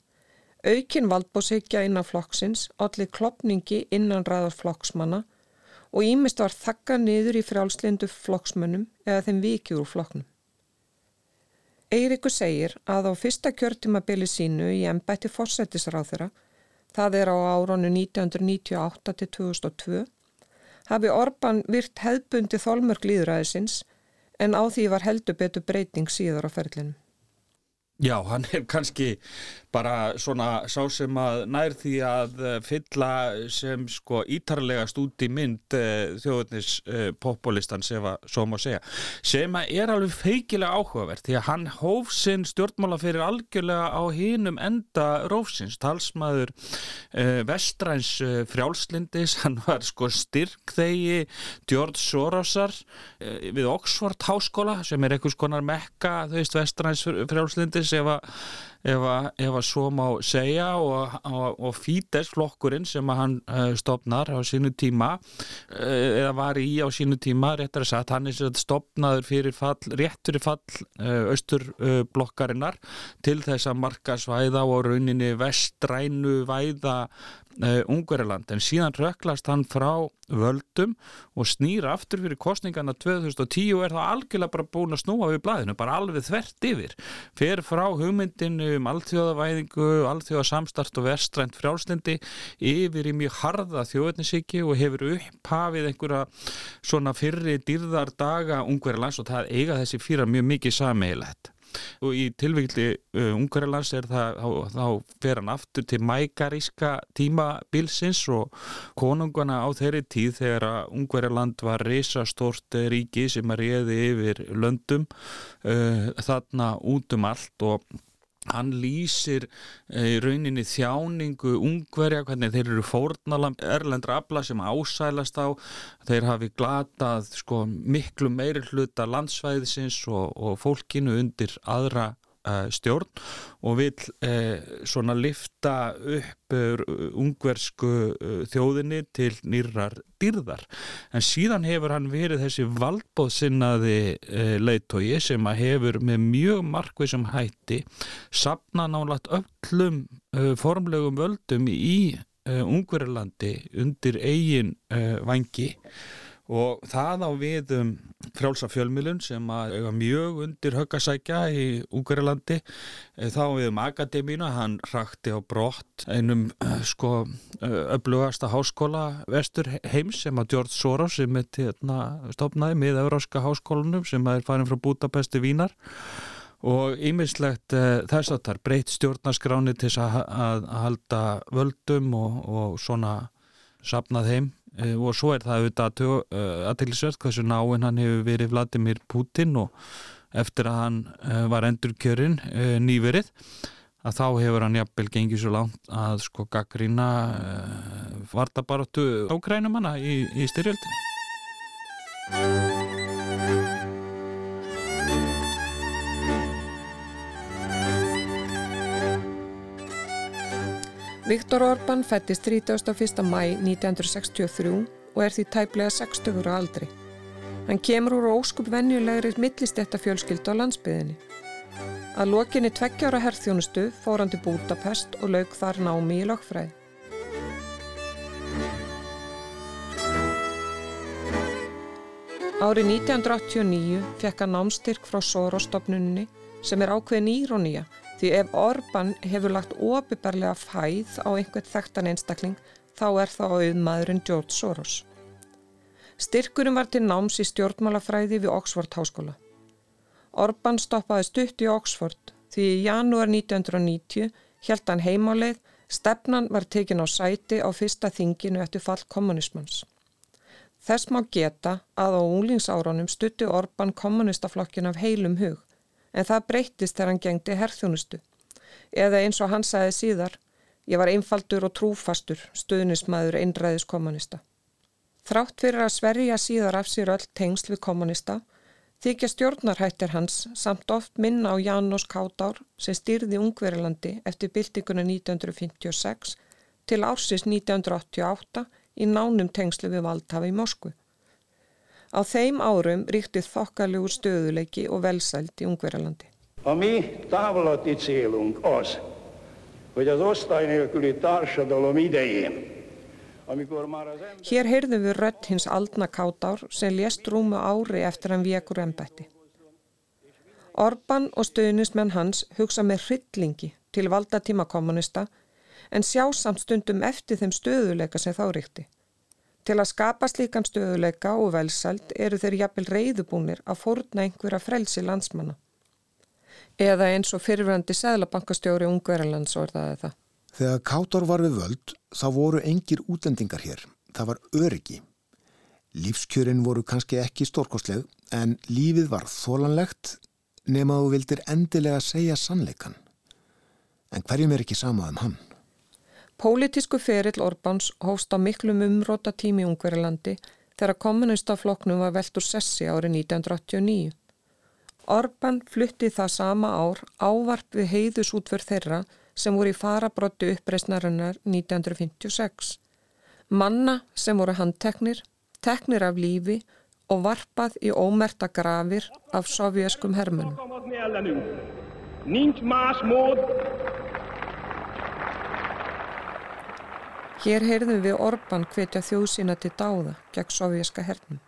Aukin 0.63 1.09
valdbósykja 1.09 1.81
innan 1.87 2.05
flokksins, 2.05 2.69
allir 2.77 3.09
klopningi 3.09 3.87
innan 3.91 4.25
ræðar 4.29 4.53
flokksmanna 4.53 5.23
og 5.91 6.05
ímist 6.05 6.39
var 6.39 6.53
þakka 6.53 6.99
niður 7.01 7.39
í 7.41 7.43
frjálslindu 7.43 8.07
flokksmönnum 8.07 8.85
eða 9.07 9.25
þeim 9.25 9.41
vikið 9.41 9.81
úr 9.81 9.89
flokknum. 9.89 10.27
Eirikur 11.91 12.31
segir 12.31 12.77
að 12.87 13.09
á 13.09 13.13
fyrsta 13.19 13.51
kjörtumabili 13.51 14.29
sínu 14.29 14.69
í 14.71 14.85
ennbætti 14.87 15.27
fórsættisráþura, 15.33 16.29
það 16.95 17.17
er 17.21 17.31
á 17.31 17.37
áronu 17.55 17.91
1998 17.91 19.15
til 19.21 19.29
2002, 19.37 20.03
hafi 20.91 21.11
Orban 21.13 21.63
virt 21.71 22.03
hefðbundi 22.03 22.59
þólmörg 22.59 23.07
líðræðisins 23.07 23.81
en 24.41 24.57
á 24.57 24.63
því 24.67 24.89
var 24.91 25.05
heldur 25.05 25.37
betur 25.37 25.63
breyting 25.63 26.09
síðar 26.09 26.47
á 26.47 26.51
ferlinu. 26.51 26.95
Já, 28.01 28.17
hann 28.25 28.47
er 28.49 28.63
kannski 28.65 29.19
bara 29.71 30.13
svona 30.19 30.67
sá 30.71 30.83
sem 30.91 31.17
að 31.19 31.45
nær 31.51 31.75
því 31.79 31.93
að 32.05 32.41
eh, 32.43 32.57
fylla 32.65 33.11
sem 33.51 33.85
sko 33.91 34.21
ítarlegast 34.27 34.99
út 35.01 35.23
í 35.23 35.29
mynd 35.31 35.75
uh, 35.77 36.17
þjóðurnis 36.21 36.71
uh, 36.85 37.09
populistan 37.21 37.83
sem 37.85 38.03
að 38.05 38.17
svo 38.31 38.45
má 38.49 38.57
segja 38.61 38.81
sem 39.25 39.55
að 39.57 39.71
er 39.81 39.93
alveg 39.93 40.13
feikilega 40.15 40.79
áhugavert 40.79 41.23
því 41.25 41.37
að 41.39 41.47
hann 41.47 41.65
hóf 41.79 42.11
sinn 42.15 42.45
stjórnmála 42.47 42.99
fyrir 43.01 43.23
algjörlega 43.25 43.91
á 43.95 44.03
hínum 44.15 44.59
enda 44.61 45.07
rófsins, 45.31 45.77
talsmaður 45.81 46.51
uh, 46.51 47.41
vestræns 47.47 48.11
frjálslindis, 48.51 49.37
hann 49.45 49.59
var 49.65 49.85
sko 49.85 50.09
styrkþegi 50.11 51.23
George 51.69 52.01
Sorosar 52.01 52.73
við 53.21 53.67
Oxford 53.69 54.19
háskóla 54.27 54.81
sem 54.87 55.03
er 55.05 55.15
einhvers 55.15 55.37
konar 55.39 55.63
mekka 55.65 56.25
þau 56.31 56.37
veist 56.39 56.57
vestræns 56.57 57.05
frjálslindis 57.05 57.93
ef 57.97 58.11
að 58.17 58.35
ef 58.81 59.03
að, 59.05 59.57
svo 59.65 59.89
má 59.93 60.05
segja 60.25 60.73
og, 60.81 61.17
og, 61.29 61.59
og 61.59 61.75
Fídes 61.77 62.31
flokkurinn 62.33 62.87
sem 62.87 63.07
hann 63.13 63.39
uh, 63.45 63.73
stopnar 63.77 64.31
á 64.33 64.39
sínu 64.45 64.73
tíma 64.73 65.13
uh, 65.17 66.09
eða 66.21 66.31
var 66.37 66.59
í 66.61 66.69
á 66.81 66.87
sínu 66.93 67.19
tíma 67.21 67.53
réttar 67.59 67.85
að 67.85 67.91
sagt, 67.93 68.15
hann 68.15 68.31
er 68.31 68.57
stopnaður 68.57 69.27
fyrir 69.27 69.55
fall, 69.57 69.77
rétt 69.99 70.21
fyrir 70.25 70.43
fall 70.43 70.61
uh, 71.01 71.31
austurblokkarinnar 71.33 72.79
til 73.25 73.39
þess 73.45 73.69
að 73.69 73.81
marka 73.85 74.17
svæða 74.21 74.65
og 74.65 74.87
rauninni 74.89 75.33
vestrænu 75.39 76.41
væða 76.49 76.97
uh, 77.59 77.81
Ungveriland 77.91 78.51
en 78.53 78.63
síðan 78.63 78.95
röklast 78.97 79.49
hann 79.51 79.65
frá 79.67 80.07
völdum 80.31 80.93
og 81.35 81.47
snýra 81.49 81.91
aftur 81.95 82.21
fyrir 82.23 82.39
kostningarna 82.39 82.93
2010 82.95 83.75
og 83.75 83.85
er 83.85 83.95
það 83.95 84.09
algjörlega 84.13 84.53
bara 84.55 84.67
búin 84.77 84.95
að 84.95 85.03
snúa 85.03 85.29
við 85.33 85.43
blæðinu, 85.45 85.75
bara 85.79 85.97
alveg 85.99 86.25
þvert 86.27 86.67
yfir. 86.71 86.95
Fer 87.37 87.63
frá 87.67 87.83
hugmyndinu 87.89 88.71
um 88.77 88.89
allþjóðavæðingu, 88.93 89.89
allþjóðasamstart 90.11 91.01
og 91.01 91.07
vestrænt 91.09 91.59
frjálslindi 91.59 92.17
yfir 92.57 93.11
í 93.11 93.15
mjög 93.23 93.39
harða 93.41 93.85
þjóðetnisíki 93.91 94.63
og 94.65 94.77
hefur 94.79 95.07
upphafið 95.15 95.91
einhverja 95.91 96.25
svona 96.79 97.15
fyrri 97.17 97.59
dýrðar 97.59 98.15
daga 98.17 98.63
Ungverilands 98.67 99.19
og 99.21 99.27
það 99.31 99.51
eiga 99.51 99.81
þessi 99.81 100.01
fýra 100.01 100.29
mjög 100.29 100.47
mikið 100.55 100.79
sameigilegt 100.79 101.55
og 102.01 102.17
í 102.17 102.27
tilvíkli 102.37 102.87
uh, 102.93 103.31
Ungarlands 103.35 103.93
er 103.97 104.07
það, 104.09 104.39
þá, 104.41 104.75
þá 104.75 105.17
fer 105.23 105.41
hann 105.41 105.53
aftur 105.53 105.87
til 105.87 106.01
mækaríska 106.07 106.93
tímabilsins 107.17 108.23
og 108.33 108.53
konungana 108.99 109.61
á 109.65 109.69
þeirri 109.77 110.03
tíð 110.05 110.37
þegar 110.41 110.67
að 110.69 110.95
Ungarland 110.99 111.65
var 111.65 111.85
reysastort 111.87 112.79
ríki 112.93 113.27
sem 113.31 113.53
að 113.53 113.63
réði 113.65 113.99
yfir 114.11 114.45
löndum 114.55 115.07
uh, 115.07 116.11
þarna 116.21 116.73
út 116.81 117.17
um 117.17 117.29
allt 117.31 117.67
og 117.67 117.85
hann 118.49 118.71
lýsir 118.81 119.45
eh, 119.89 120.15
í 120.15 120.19
rauninni 120.23 120.63
þjáningu 120.65 121.53
ungverja, 121.59 122.23
hvernig 122.25 122.53
þeir 122.55 122.71
eru 122.73 122.85
fórnalam 122.85 123.57
erlendra 123.61 124.17
abla 124.21 124.41
sem 124.43 124.61
ásælast 124.61 125.37
á. 125.37 125.53
Þeir 126.09 126.27
hafi 126.29 126.49
glatað 126.57 127.29
sko, 127.37 127.63
miklu 127.67 128.31
meiri 128.33 128.63
hluta 128.71 129.05
landsvæðisins 129.05 130.01
og, 130.09 130.33
og 130.35 130.57
fólkinu 130.61 131.19
undir 131.21 131.53
aðra 131.69 132.15
stjórn 132.73 133.09
og 133.61 133.77
vil 133.77 134.05
uh, 134.25 134.85
svona 134.87 135.13
lifta 135.17 135.93
upp 135.93 136.55
uh, 136.55 136.81
ungversku 137.21 137.91
þjóðinni 138.51 139.03
til 139.13 139.35
nýrar 139.45 139.99
dyrðar 140.21 140.63
en 141.13 141.25
síðan 141.25 141.65
hefur 141.67 141.93
hann 141.95 142.09
verið 142.13 142.43
þessi 142.45 142.65
valdbóðsynnaði 142.77 143.99
leiðtogi 144.61 145.21
sem 145.23 145.47
að 145.49 145.61
hefur 145.61 146.01
með 146.05 146.25
mjög 146.25 146.65
markvið 146.73 147.13
sem 147.13 147.29
hætti 147.33 147.79
sapna 148.29 148.87
nálagt 148.91 149.31
öllum 149.33 150.03
formlegum 150.61 151.17
völdum 151.17 151.71
í 151.71 152.17
Ungverilandi 152.41 153.51
undir 153.77 154.17
eigin 154.17 154.73
vangi 155.25 155.71
og 156.51 156.81
það 156.91 157.23
á 157.23 157.31
við 157.39 157.73
um 157.77 157.91
frjálsa 158.35 158.67
fjölmilun 158.69 159.21
sem 159.23 159.45
að 159.51 159.77
eiga 159.77 159.91
mjög 159.95 160.41
undir 160.45 160.75
höggasækja 160.77 161.39
í 161.55 161.65
Úgærilandi 161.95 162.57
eh, 162.59 163.29
þá 163.31 163.43
við 163.55 163.69
um 163.71 163.81
Akademína 163.81 164.51
hann 164.57 164.77
rakti 164.91 165.33
á 165.33 165.39
brott 165.39 166.05
einum 166.11 166.49
eh, 166.61 166.83
sko 166.85 167.23
öflugasta 167.61 168.49
eh, 168.49 168.53
háskóla 168.55 169.05
vestur 169.31 169.71
heims 169.93 170.21
sem 170.25 170.43
að 170.43 170.51
George 170.55 170.75
Soros 170.75 171.17
sem 171.21 171.39
er 171.39 171.47
hérna, 171.55 171.97
stopnaði 172.35 172.79
með 172.83 173.01
Euróska 173.05 173.43
háskólanum 173.45 174.05
sem 174.07 174.27
er 174.27 174.45
farin 174.45 174.69
frá 174.69 174.77
Budapesti 174.77 175.41
Vínar. 175.43 175.73
Og 176.61 176.93
ýmislegt 177.01 177.73
uh, 177.73 178.03
þess 178.05 178.29
að 178.29 178.41
það 178.45 178.51
er 178.51 178.57
breytt 178.61 178.91
stjórnaskráni 178.93 179.73
til 179.81 179.89
að, 179.97 180.17
að, 180.21 180.59
að 180.61 180.67
halda 180.83 181.21
völdum 181.57 182.11
og, 182.13 182.35
og 182.45 182.75
svona 182.77 183.15
sapnað 183.81 184.29
heim. 184.29 184.51
Eh, 184.51 184.60
og 184.79 185.15
svo 185.17 185.33
er 185.35 185.43
það 185.43 185.57
auðvitað 185.57 186.01
aðtilsvert 186.71 187.17
eh, 187.17 187.21
hversu 187.25 187.43
náinn 187.43 187.83
hann 187.83 187.99
hefur 187.99 188.23
verið 188.29 188.53
Vladimir 188.53 189.01
Putin 189.11 189.57
og 189.59 189.69
eftir 190.31 190.69
að 190.71 190.79
hann 190.79 190.99
eh, 191.27 191.45
var 191.51 191.67
endur 191.67 191.93
kjörinn 191.99 192.39
nýverið 192.79 193.31
að 194.01 194.17
þá 194.17 194.27
hefur 194.39 194.65
hann 194.65 194.79
jafnvel 194.79 195.09
gengið 195.13 195.43
svo 195.43 195.51
langt 195.53 195.91
að 195.93 196.23
sko 196.25 196.47
gaggrína 196.49 197.07
vartabaróttu 198.31 199.27
ákrænumanna 199.29 199.97
í, 199.99 200.23
í 200.33 200.47
styrjöldinu 200.49 200.97
Viktor 211.27 211.61
Orbán 211.61 212.03
fættist 212.03 212.47
31. 212.47 213.21
mæ 213.23 213.43
1963 213.53 214.87
og 215.15 215.23
er 215.23 215.29
því 215.29 215.43
tæplega 215.53 215.89
60 215.89 216.39
ára 216.41 216.55
aldri. 216.57 216.87
Hann 217.67 217.77
kemur 217.77 218.15
úr 218.17 218.41
óskup 218.41 218.71
venjulegri 218.73 219.35
millistetta 219.37 220.01
fjölskyldu 220.01 220.49
á 220.49 220.57
landsbyðinni. 220.57 221.15
Að 222.17 222.31
lokinni 222.33 222.73
tveggjára 222.73 223.21
herþjónustu 223.21 223.91
fór 224.01 224.23
hann 224.23 224.33
til 224.33 224.41
Budapest 224.41 225.19
og 225.21 225.29
laug 225.29 225.53
þar 225.53 225.77
námi 225.85 226.23
í 226.23 226.25
lokfræði. 226.25 226.73
Árið 232.65 232.93
1989 232.97 234.01
fekk 234.17 234.41
hann 234.41 234.57
námstyrk 234.57 235.05
frá 235.05 235.21
Soros-stofnunni 235.21 236.25
sem 236.65 236.81
er 236.81 236.97
ákveðin 236.97 237.29
írónía 237.29 237.85
Því 238.21 238.29
ef 238.37 238.51
Orban 238.53 239.15
hefur 239.25 239.49
lagt 239.49 239.71
opiðbarlega 239.81 240.53
fæð 240.53 241.15
á 241.25 241.29
einhvert 241.33 241.65
þekktan 241.65 242.09
einstakling 242.11 242.59
þá 242.93 243.07
er 243.23 243.31
það 243.33 243.53
auðmaðurinn 243.55 244.19
George 244.27 244.53
Soros. 244.53 244.97
Styrkurum 246.21 246.77
var 246.77 246.91
til 246.93 247.01
náms 247.01 247.39
í 247.41 247.45
stjórnmálafræði 247.49 248.37
við 248.43 248.53
Oxford 248.53 248.93
háskóla. 248.93 249.33
Orban 250.43 250.77
stoppaði 250.77 251.25
stutt 251.31 251.65
í 251.65 251.71
Oxford 251.73 252.35
því 252.53 252.67
í 252.75 252.83
janúar 252.83 253.33
1990 253.33 254.29
held 254.69 254.93
hann 254.93 255.01
heimáleið, 255.01 255.57
stefnan 255.89 256.51
var 256.53 256.69
tekin 256.69 257.01
á 257.01 257.09
sæti 257.09 257.57
á 257.57 257.73
fyrsta 257.73 258.13
þinginu 258.13 258.61
eftir 258.61 258.85
fall 258.85 259.01
kommunismans. 259.09 259.81
Þess 260.77 261.09
má 261.09 261.23
geta 261.33 261.79
að 261.97 262.21
á 262.21 262.21
unglingsárunum 262.21 263.09
stutti 263.09 263.49
Orban 263.49 263.97
kommunistaflokkin 263.97 264.93
af 264.93 265.01
heilum 265.01 265.41
hug 265.41 265.57
en 266.13 266.27
það 266.27 266.47
breyttist 266.47 266.97
þegar 266.97 267.11
hann 267.11 267.23
gengdi 267.25 267.57
herþjónustu. 267.57 268.19
Eða 268.91 269.21
eins 269.23 269.41
og 269.41 269.51
hann 269.51 269.63
sagði 269.63 269.97
síðar, 269.97 270.37
ég 270.87 270.99
var 270.99 271.11
einfaldur 271.11 271.67
og 271.67 271.75
trúfastur, 271.77 272.39
stuðnismæður 272.53 273.39
einræðis 273.39 273.87
kommunista. 273.87 274.41
Þrátt 275.27 275.61
fyrir 275.61 275.85
að 275.85 275.93
Sverige 275.95 276.37
síðar 276.41 276.79
af 276.79 276.89
sér 276.89 277.11
öll 277.13 277.27
tengsl 277.37 277.73
við 277.73 277.81
kommunista, 277.85 278.39
þykja 279.01 279.29
stjórnarhættir 279.33 280.13
hans 280.15 280.47
samt 280.57 280.91
oft 280.91 281.17
minna 281.21 281.53
á 281.53 281.57
Janós 281.61 282.07
Kátár 282.09 282.61
sem 282.77 282.97
styrði 282.97 283.39
Ungverilandi 283.41 284.17
eftir 284.25 284.51
byltinguna 284.53 285.05
1956 285.05 286.35
til 286.89 287.03
ársins 287.05 287.45
1988 287.45 288.65
í 288.97 289.07
nánum 289.07 289.49
tengslu 289.49 289.89
við 289.93 290.05
valdhafi 290.07 290.51
í 290.51 290.57
Moskvu. 290.57 290.91
Á 292.11 292.19
þeim 292.27 292.59
árum 292.59 293.05
ríkti 293.07 293.39
þokkalugur 293.45 294.11
stöðuleiki 294.11 294.87
og 294.91 295.03
velsælt 295.05 295.63
í 295.63 295.67
Ungverjalandi. 295.69 296.27
A 296.63 296.73
mi 296.73 297.23
távlati 297.29 297.95
célunk 297.95 298.59
az, 298.65 298.97
hogy 299.93 300.07
az 300.07 300.19
osztály 300.19 300.65
nélküli 300.65 301.15
társadalom 301.15 301.97
idején. 301.97 302.71
Hér 304.47 304.65
heyrðum 304.65 305.01
við 305.03 305.15
rött 305.17 305.45
hins 305.45 305.65
aldna 305.65 306.07
kátár 306.07 306.61
sem 306.69 306.95
lést 306.95 307.27
rúmu 307.27 307.55
ári 307.55 308.03
eftir 308.07 308.31
hann 308.31 308.43
vekur 308.43 308.79
ennbætti. 308.79 309.27
Orban 310.71 311.27
og 311.35 311.47
stöðnismenn 311.49 312.13
hans 312.15 312.45
hugsa 312.55 312.83
með 312.83 313.07
hryllingi 313.07 313.73
til 313.91 314.07
valdatíma 314.07 314.65
kommunista 314.65 315.25
en 315.91 316.05
sjá 316.07 316.31
samt 316.31 316.63
stundum 316.63 317.03
eftir 317.03 317.41
þeim 317.41 317.51
stöðuleika 317.51 318.19
sem 318.19 318.33
þá 318.33 318.45
ríkti. 318.55 318.87
Til 319.65 319.77
að 319.77 319.91
skapa 319.91 320.27
slíkan 320.29 320.65
stöðuleika 320.65 321.35
og 321.37 321.51
velsælt 321.53 322.15
eru 322.17 322.39
þeir 322.41 322.57
jafnvel 322.63 322.87
reyðubúnir 322.89 323.61
að 323.69 323.81
fórna 323.83 324.25
einhverja 324.25 324.59
frelsi 324.61 325.03
landsmanna. 325.05 325.53
Eða 326.81 327.11
eins 327.13 327.33
og 327.37 327.43
fyrirvændi 327.45 327.93
Sæðlabankastjóri 327.93 328.87
Ungverðarlands 328.89 329.53
orðaði 329.59 329.99
það. 330.01 330.17
Þegar 330.51 330.81
Kátor 330.89 331.27
var 331.29 331.43
við 331.45 331.59
völd 331.59 331.93
þá 332.17 332.25
voru 332.35 332.63
engir 332.65 333.03
útlendingar 333.07 333.61
hér. 333.63 333.85
Það 334.11 334.31
var 334.31 334.41
öryggi. 334.63 334.97
Lífskjörin 336.01 336.65
voru 336.65 336.83
kannski 336.87 337.19
ekki 337.21 337.45
stórkostleg 337.45 338.03
en 338.33 338.57
lífið 338.71 339.11
var 339.11 339.27
þólanlegt 339.29 340.17
nema 340.71 340.97
þú 341.03 341.13
vildir 341.13 341.45
endilega 341.51 342.01
segja 342.03 342.37
sannleikan. 342.39 342.95
En 344.11 344.25
hverjum 344.27 344.51
er 344.55 344.65
ekki 344.65 344.75
samað 344.75 345.13
um 345.13 345.21
hann? 345.21 345.39
Pólitísku 346.41 346.97
ferill 346.97 347.41
Orbáns 347.41 347.91
hófst 348.01 348.33
á 348.33 348.37
miklum 348.41 348.81
umróta 348.81 349.29
tími 349.29 349.61
í 349.61 349.67
Ungverilandi 349.69 350.31
þegar 350.73 350.97
kommunistafloknum 351.05 351.99
var 352.01 352.15
velt 352.15 352.39
úr 352.41 352.45
sessi 352.47 352.87
árið 352.89 353.13
1989. 353.19 354.15
Orbán 355.05 355.59
flutti 355.69 356.09
það 356.09 356.31
sama 356.33 356.71
ár 356.81 357.03
ávarp 357.21 357.77
við 357.77 357.91
heiðusútför 357.93 358.65
þeirra 358.65 358.99
sem 359.35 359.53
voru 359.53 359.69
í 359.69 359.77
farabrotti 359.77 360.49
uppreysnarinnar 360.55 361.37
1956. 361.45 362.73
Manna 363.53 363.99
sem 364.15 364.41
voru 364.41 364.57
handteknir, 364.57 365.21
teknir 365.61 366.07
af 366.09 366.17
lífi 366.17 366.57
og 367.13 367.21
varpað 367.27 367.77
í 367.85 367.93
ómerta 367.93 368.49
grafir 368.49 369.05
af 369.29 369.45
sovjaskum 369.45 370.17
hermunum. 370.17 370.57
Hér 377.41 377.63
heyrðum 377.65 378.03
við 378.03 378.19
Orban 378.21 378.67
hvetja 378.69 378.99
þjóðsýna 379.01 379.55
til 379.57 379.71
dáða 379.73 380.11
gegn 380.35 380.53
sovjerska 380.53 381.01
hernum. 381.07 381.39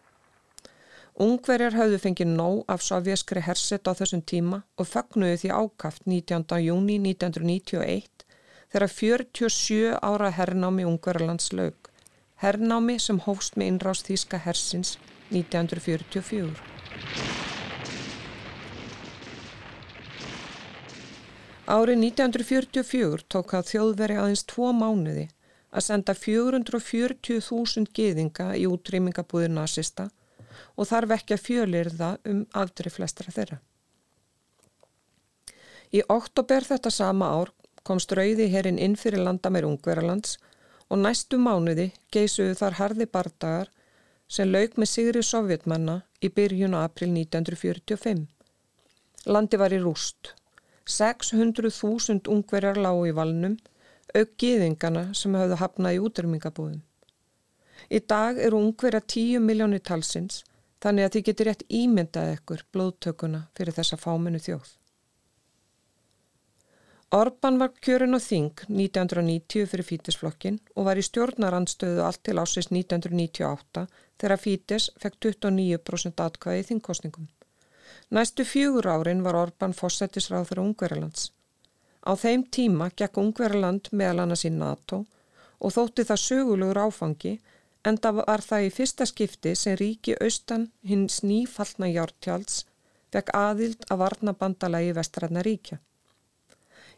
Ungverjar 1.21 1.75
hafðu 1.77 1.99
fengið 2.01 2.31
nóg 2.33 2.63
af 2.73 2.81
sovjerskri 2.81 3.43
herset 3.45 3.85
á 3.85 3.93
þessum 3.99 4.23
tíma 4.25 4.63
og 4.73 4.87
fagnuði 4.89 5.35
því 5.43 5.51
ákaft 5.53 6.07
19. 6.09 6.57
júni 6.65 6.95
1991 7.03 8.25
þegar 8.73 8.89
47 8.95 9.91
ára 10.01 10.31
hernámi 10.33 10.87
Ungverjarlands 10.89 11.53
laug. 11.53 11.77
Hernámi 12.41 12.97
sem 12.97 13.21
hófst 13.27 13.53
með 13.53 13.69
innrást 13.75 14.09
þýska 14.09 14.41
hersins 14.47 14.95
1944. 15.29 16.57
Árið 21.69 22.03
1944 22.09 23.29
tók 23.29 23.53
það 23.53 23.71
þjóðveri 23.75 24.21
aðeins 24.25 24.45
tvo 24.49 24.73
mánuði 24.73 25.29
að 25.73 25.85
senda 25.87 26.13
440.000 26.13 27.89
geðinga 27.97 28.53
í 28.59 28.67
útrýmingabúðir 28.69 29.53
nazista 29.53 30.09
og 30.77 30.87
þar 30.89 31.09
vekja 31.13 31.37
fjölirða 31.41 32.15
um 32.29 32.43
afdri 32.53 32.93
flestra 32.93 33.33
þeirra. 33.33 33.59
Í 35.93 36.01
oktober 36.09 36.65
þetta 36.65 36.89
sama 36.93 37.29
ár 37.29 37.51
kom 37.85 37.99
strauði 38.01 38.47
herrin 38.53 38.79
inn 38.81 38.95
fyrir 38.97 39.21
landamæri 39.25 39.67
Ungveralands 39.69 40.37
og 40.89 41.01
næstu 41.01 41.37
mánuði 41.41 41.91
geisuðu 42.13 42.55
þar 42.59 42.77
harði 42.79 43.09
bardagar 43.17 43.69
sem 44.29 44.49
lauk 44.49 44.77
með 44.77 44.89
sigri 44.89 45.23
sovjetmanna 45.25 45.99
í 46.21 46.29
byrjun 46.33 46.77
á 46.77 46.85
april 46.85 47.11
1945. 47.11 48.23
Landi 49.25 49.59
var 49.59 49.75
í 49.75 49.81
rúst. 49.83 50.33
600.000 50.89 52.27
ungverjar 52.31 52.79
lágu 52.81 53.05
í 53.07 53.13
valnum 53.15 53.57
auk 54.13 54.33
giðingana 54.41 55.05
sem 55.17 55.35
hafðu 55.37 55.59
hafnað 55.61 55.97
í 55.97 56.01
útrymingabúðum. 56.07 56.81
Í 57.89 57.99
dag 58.07 58.39
eru 58.39 58.59
ungverja 58.59 59.01
10 59.15 59.43
miljónir 59.43 59.83
talsins 59.83 60.43
þannig 60.83 61.07
að 61.07 61.15
þið 61.15 61.25
getur 61.29 61.49
rétt 61.49 61.67
ímyndað 61.81 62.31
ekkur 62.37 62.63
blóðtökuna 62.75 63.43
fyrir 63.57 63.75
þessa 63.75 63.99
fáminu 63.99 64.41
þjóð. 64.43 64.71
Orban 67.13 67.59
var 67.61 67.69
kjörin 67.85 68.17
á 68.17 68.19
Þing 68.25 68.63
1990 68.65 69.67
fyrir 69.69 69.85
Fítisflokkin 69.85 70.55
og 70.73 70.87
var 70.87 70.97
í 70.97 71.03
stjórnarandstöðu 71.05 72.01
allt 72.01 72.23
til 72.25 72.39
ásins 72.41 72.71
1998 72.73 73.83
þegar 74.17 74.41
Fítis 74.41 74.87
fekk 75.03 75.19
29% 75.27 76.23
atkvæði 76.25 76.63
í 76.63 76.67
þingkostningum. 76.71 77.27
Næstu 78.09 78.47
fjögur 78.49 78.89
árin 78.89 79.21
var 79.21 79.37
Orban 79.37 79.77
fósettisráð 79.77 80.49
fyrir 80.49 80.63
Ungverjalands. 80.65 81.29
Á 82.03 82.11
þeim 82.19 82.43
tíma 82.51 82.89
gekk 82.99 83.17
Ungverðarland 83.21 83.89
meðal 83.91 84.25
annars 84.25 84.43
í 84.47 84.51
NATO 84.51 85.03
og 85.63 85.75
þótti 85.75 86.05
það 86.09 86.23
sögulegur 86.25 86.81
áfangi 86.87 87.33
en 87.87 87.97
það 88.03 88.19
var 88.19 88.43
það 88.43 88.67
í 88.67 88.73
fyrsta 88.77 89.07
skipti 89.07 89.55
sem 89.59 89.77
ríki 89.79 90.15
austan 90.25 90.69
hins 90.87 91.21
nýfallna 91.23 91.89
hjártjáls 91.93 92.63
vekk 93.15 93.31
aðild 93.37 93.85
að 93.91 94.01
varna 94.03 94.33
bandalagi 94.33 94.93
vestræðna 94.97 95.43
ríkja. 95.45 95.79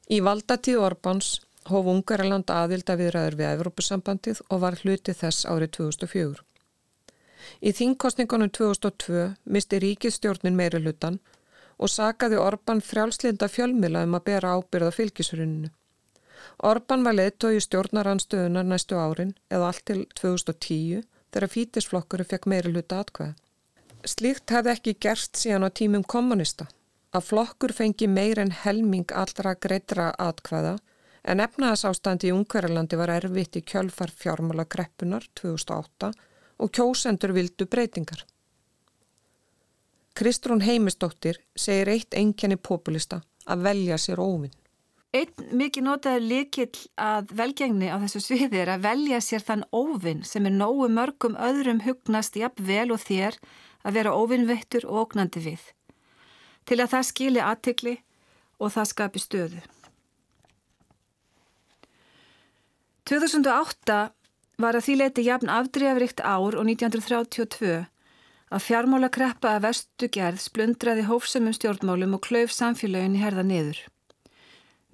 Í 0.09 0.21
valdatíð 0.25 0.81
Orbáns 0.87 1.29
hóf 1.69 1.87
Ungverðarland 1.91 2.51
aðild 2.53 2.89
að 2.89 3.01
viðræður 3.03 3.37
við 3.39 3.51
Evrópusambandið 3.51 4.41
og 4.49 4.61
var 4.61 4.77
hluti 4.81 5.15
þess 5.17 5.47
árið 5.49 5.71
2004. 5.79 6.43
Í 7.61 7.71
þingkostningunum 7.77 8.51
2002 8.53 9.25
misti 9.53 9.79
ríkistjórnin 9.81 10.57
meiri 10.57 10.81
hlutan 10.81 11.19
og 11.77 11.91
sagaði 11.91 12.37
Orban 12.39 12.81
frjálslinda 12.81 13.49
fjölmila 13.51 14.03
um 14.07 14.15
að 14.17 14.25
bera 14.29 14.53
ábyrða 14.57 14.91
fylgisruninu. 14.95 15.71
Orban 16.63 17.03
var 17.03 17.17
leittói 17.17 17.57
í 17.57 17.63
stjórnaranstöðunar 17.63 18.67
næstu 18.69 18.95
árin 18.99 19.33
eða 19.51 19.71
allt 19.71 19.85
til 19.89 20.05
2010 20.21 21.03
þegar 21.33 21.51
fítisflokkuru 21.51 22.25
fekk 22.29 22.47
meiri 22.47 22.71
hluta 22.71 23.01
atkvæða. 23.03 23.35
Slíkt 24.05 24.53
hefði 24.53 24.71
ekki 24.75 24.97
gerst 25.01 25.39
síðan 25.41 25.67
á 25.67 25.69
tímum 25.73 26.05
kommunista 26.05 26.67
að 27.15 27.27
flokkur 27.29 27.73
fengi 27.73 28.07
meir 28.11 28.39
en 28.39 28.53
helming 28.63 29.11
allra 29.23 29.55
greitra 29.65 30.11
atkvæða 30.19 30.75
en 31.31 31.41
efnaðasástandi 31.41 32.29
í 32.29 32.35
Ungverðarlandi 32.35 32.99
var 32.99 33.13
erfitt 33.15 33.57
í 33.59 33.63
kjölfar 33.65 34.13
fjármála 34.13 34.67
kreppunar 34.69 35.25
2008 35.41 36.11
og 36.61 36.71
kjósendur 36.71 37.33
vildu 37.35 37.67
breytingar. 37.67 38.21
Kristrún 40.15 40.61
Heimistóttir 40.63 41.41
segir 41.59 41.89
eitt 41.91 42.15
enkenni 42.15 42.55
populista 42.55 43.19
að 43.51 43.65
velja 43.65 43.97
sér 43.99 44.21
óvinn. 44.23 44.53
Einn 45.15 45.55
mikið 45.59 45.83
notaður 45.83 46.23
likill 46.23 46.79
að 46.99 47.33
velgengni 47.35 47.87
á 47.91 47.99
þessu 47.99 48.21
sviði 48.23 48.61
er 48.63 48.71
að 48.71 48.85
velja 48.85 49.19
sér 49.23 49.43
þann 49.43 49.65
óvinn 49.75 50.23
sem 50.27 50.47
er 50.47 50.55
nógu 50.55 50.87
mörgum 50.91 51.35
öðrum 51.35 51.81
hugnast 51.83 52.35
jafn 52.39 52.63
vel 52.67 52.93
og 52.95 53.03
þér 53.03 53.35
að 53.83 53.97
vera 53.99 54.15
óvinnvettur 54.15 54.87
og 54.87 55.01
ógnandi 55.03 55.43
við. 55.43 55.63
Til 56.63 56.79
að 56.79 56.91
það 56.93 57.07
skili 57.09 57.43
aðtikli 57.43 57.95
og 58.59 58.71
það 58.75 58.91
skapi 58.91 59.23
stöðu. 59.23 59.63
2008 63.05 63.99
var 64.63 64.79
að 64.79 64.87
því 64.87 64.95
leiti 65.01 65.27
jafn 65.27 65.51
afdreyfrikt 65.51 66.23
ár 66.23 66.55
og 66.55 66.63
1932 66.63 67.83
að 68.55 68.63
fjármála 68.63 69.09
kreppa 69.11 69.57
að 69.57 69.65
vestu 69.67 70.07
gerð 70.07 70.39
splundraði 70.39 71.03
hófsumum 71.09 71.55
stjórnmálum 71.55 72.15
og 72.15 72.23
klauf 72.23 72.53
samfélagin 72.55 73.17
í 73.17 73.23
herða 73.23 73.43
niður. 73.43 73.79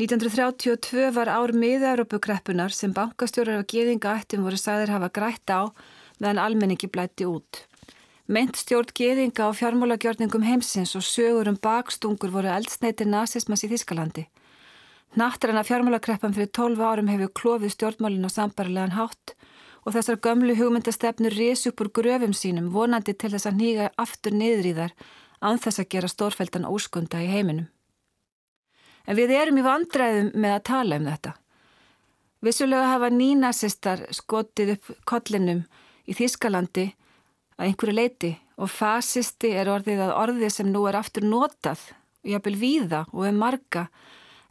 1932 0.02 1.12
var 1.14 1.30
ár 1.30 1.54
miða-Európukreppunar 1.54 2.74
sem 2.74 2.94
bankastjórar 2.96 3.62
og 3.62 3.68
geðingaættum 3.70 4.48
voru 4.48 4.58
sagðir 4.58 4.96
hafa 4.96 5.12
grætt 5.14 5.54
á 5.54 5.70
meðan 6.18 6.42
almenningi 6.42 6.90
blætti 6.90 7.28
út. 7.30 7.68
Meint 8.26 8.58
stjórn 8.58 8.90
geðinga 8.98 9.46
á 9.46 9.50
fjármálagjörningum 9.54 10.48
heimsins 10.48 10.96
og 10.98 11.06
sögur 11.06 11.52
um 11.52 11.60
bakstungur 11.62 12.34
voru 12.34 12.50
eldsneiti 12.50 13.06
nazismas 13.06 13.62
í 13.68 13.70
Þískalandi. 13.70 14.26
Nattræna 15.20 15.62
fjármálakreppan 15.68 16.34
fyrir 16.34 16.50
12 16.56 16.82
árum 16.82 17.12
hefur 17.12 17.34
klófið 17.38 17.76
stjórnmálin 17.76 18.26
á 18.26 18.32
sambarilegan 18.32 18.98
hátt 18.98 19.36
og 19.86 19.96
þessar 19.96 20.20
gömlu 20.22 20.56
hugmyndastefnur 20.58 21.34
rés 21.34 21.66
upp 21.70 21.82
úr 21.82 21.90
gröfum 21.98 22.34
sínum 22.38 22.70
vonandi 22.74 23.14
til 23.14 23.32
þess 23.34 23.50
að 23.50 23.60
nýga 23.62 23.90
aftur 24.02 24.36
niður 24.38 24.70
í 24.70 24.74
þar 24.78 24.96
án 25.42 25.62
þess 25.62 25.82
að 25.82 25.92
gera 25.96 26.12
stórfældan 26.12 26.68
óskunda 26.70 27.22
í 27.24 27.30
heiminum. 27.32 27.70
En 29.10 29.18
við 29.18 29.34
erum 29.34 29.58
í 29.58 29.66
vandræðum 29.66 30.34
með 30.38 30.58
að 30.58 30.66
tala 30.70 31.00
um 31.02 31.08
þetta. 31.10 31.34
Vissulega 32.42 32.92
hafa 32.94 33.10
nínasistar 33.14 34.06
skotið 34.14 34.76
upp 34.76 34.92
kollinum 35.10 35.64
í 36.10 36.14
Þískalandi 36.18 36.88
að 37.58 37.68
einhverju 37.68 37.98
leiti 37.98 38.32
og 38.62 38.70
fasisti 38.70 39.52
er 39.58 39.70
orðið 39.74 40.06
að 40.08 40.16
orðið 40.24 40.54
sem 40.54 40.70
nú 40.70 40.86
er 40.90 40.98
aftur 40.98 41.26
notað 41.26 41.84
og 42.22 42.34
jafnvel 42.34 42.58
víða 42.62 43.04
og 43.12 43.26
er 43.26 43.38
marga 43.38 43.88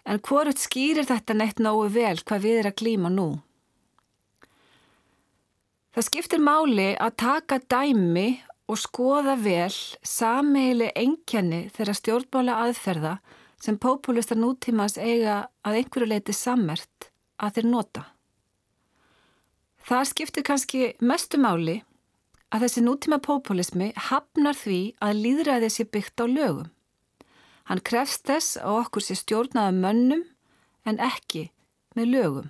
en 0.07 0.23
hvorut 0.27 0.59
skýrir 0.59 1.07
þetta 1.07 1.37
neitt 1.39 1.63
nógu 1.63 1.89
vel 1.95 2.19
hvað 2.19 2.47
við 2.47 2.61
er 2.63 2.71
að 2.71 2.79
glíma 2.83 3.11
nú. 3.15 3.29
Það 5.91 6.07
skiptir 6.07 6.43
máli 6.43 6.93
að 7.03 7.17
taka 7.19 7.59
dæmi 7.67 8.29
og 8.71 8.79
skoða 8.79 9.35
vel 9.43 9.73
sameili 10.07 10.93
engjanni 10.95 11.65
þeirra 11.75 11.97
stjórnmála 11.99 12.59
aðferða 12.67 13.17
sem 13.61 13.79
populistar 13.79 14.39
nútímas 14.39 14.95
eiga 14.99 15.49
að 15.67 15.81
einhverju 15.81 16.09
leiti 16.13 16.35
sammert 16.37 17.11
að 17.43 17.59
þeir 17.59 17.69
nota. 17.73 18.05
Það 19.83 20.07
skiptir 20.13 20.47
kannski 20.47 20.93
mestu 21.03 21.41
máli 21.43 21.81
að 22.55 22.67
þessi 22.67 22.85
nútíma 22.87 23.19
populismi 23.25 23.91
hafnar 24.11 24.55
því 24.55 24.81
að 25.03 25.21
líðræði 25.25 25.73
sé 25.75 25.89
byggt 25.91 26.23
á 26.23 26.27
lögum. 26.31 26.71
Hann 27.67 27.83
krefst 27.83 28.31
þess 28.31 28.61
að 28.63 28.79
okkur 28.85 29.07
sé 29.07 29.19
stjórnaða 29.19 29.75
mönnum 29.75 30.25
en 30.87 31.03
ekki 31.03 31.49
með 31.99 32.15
lögum. 32.15 32.49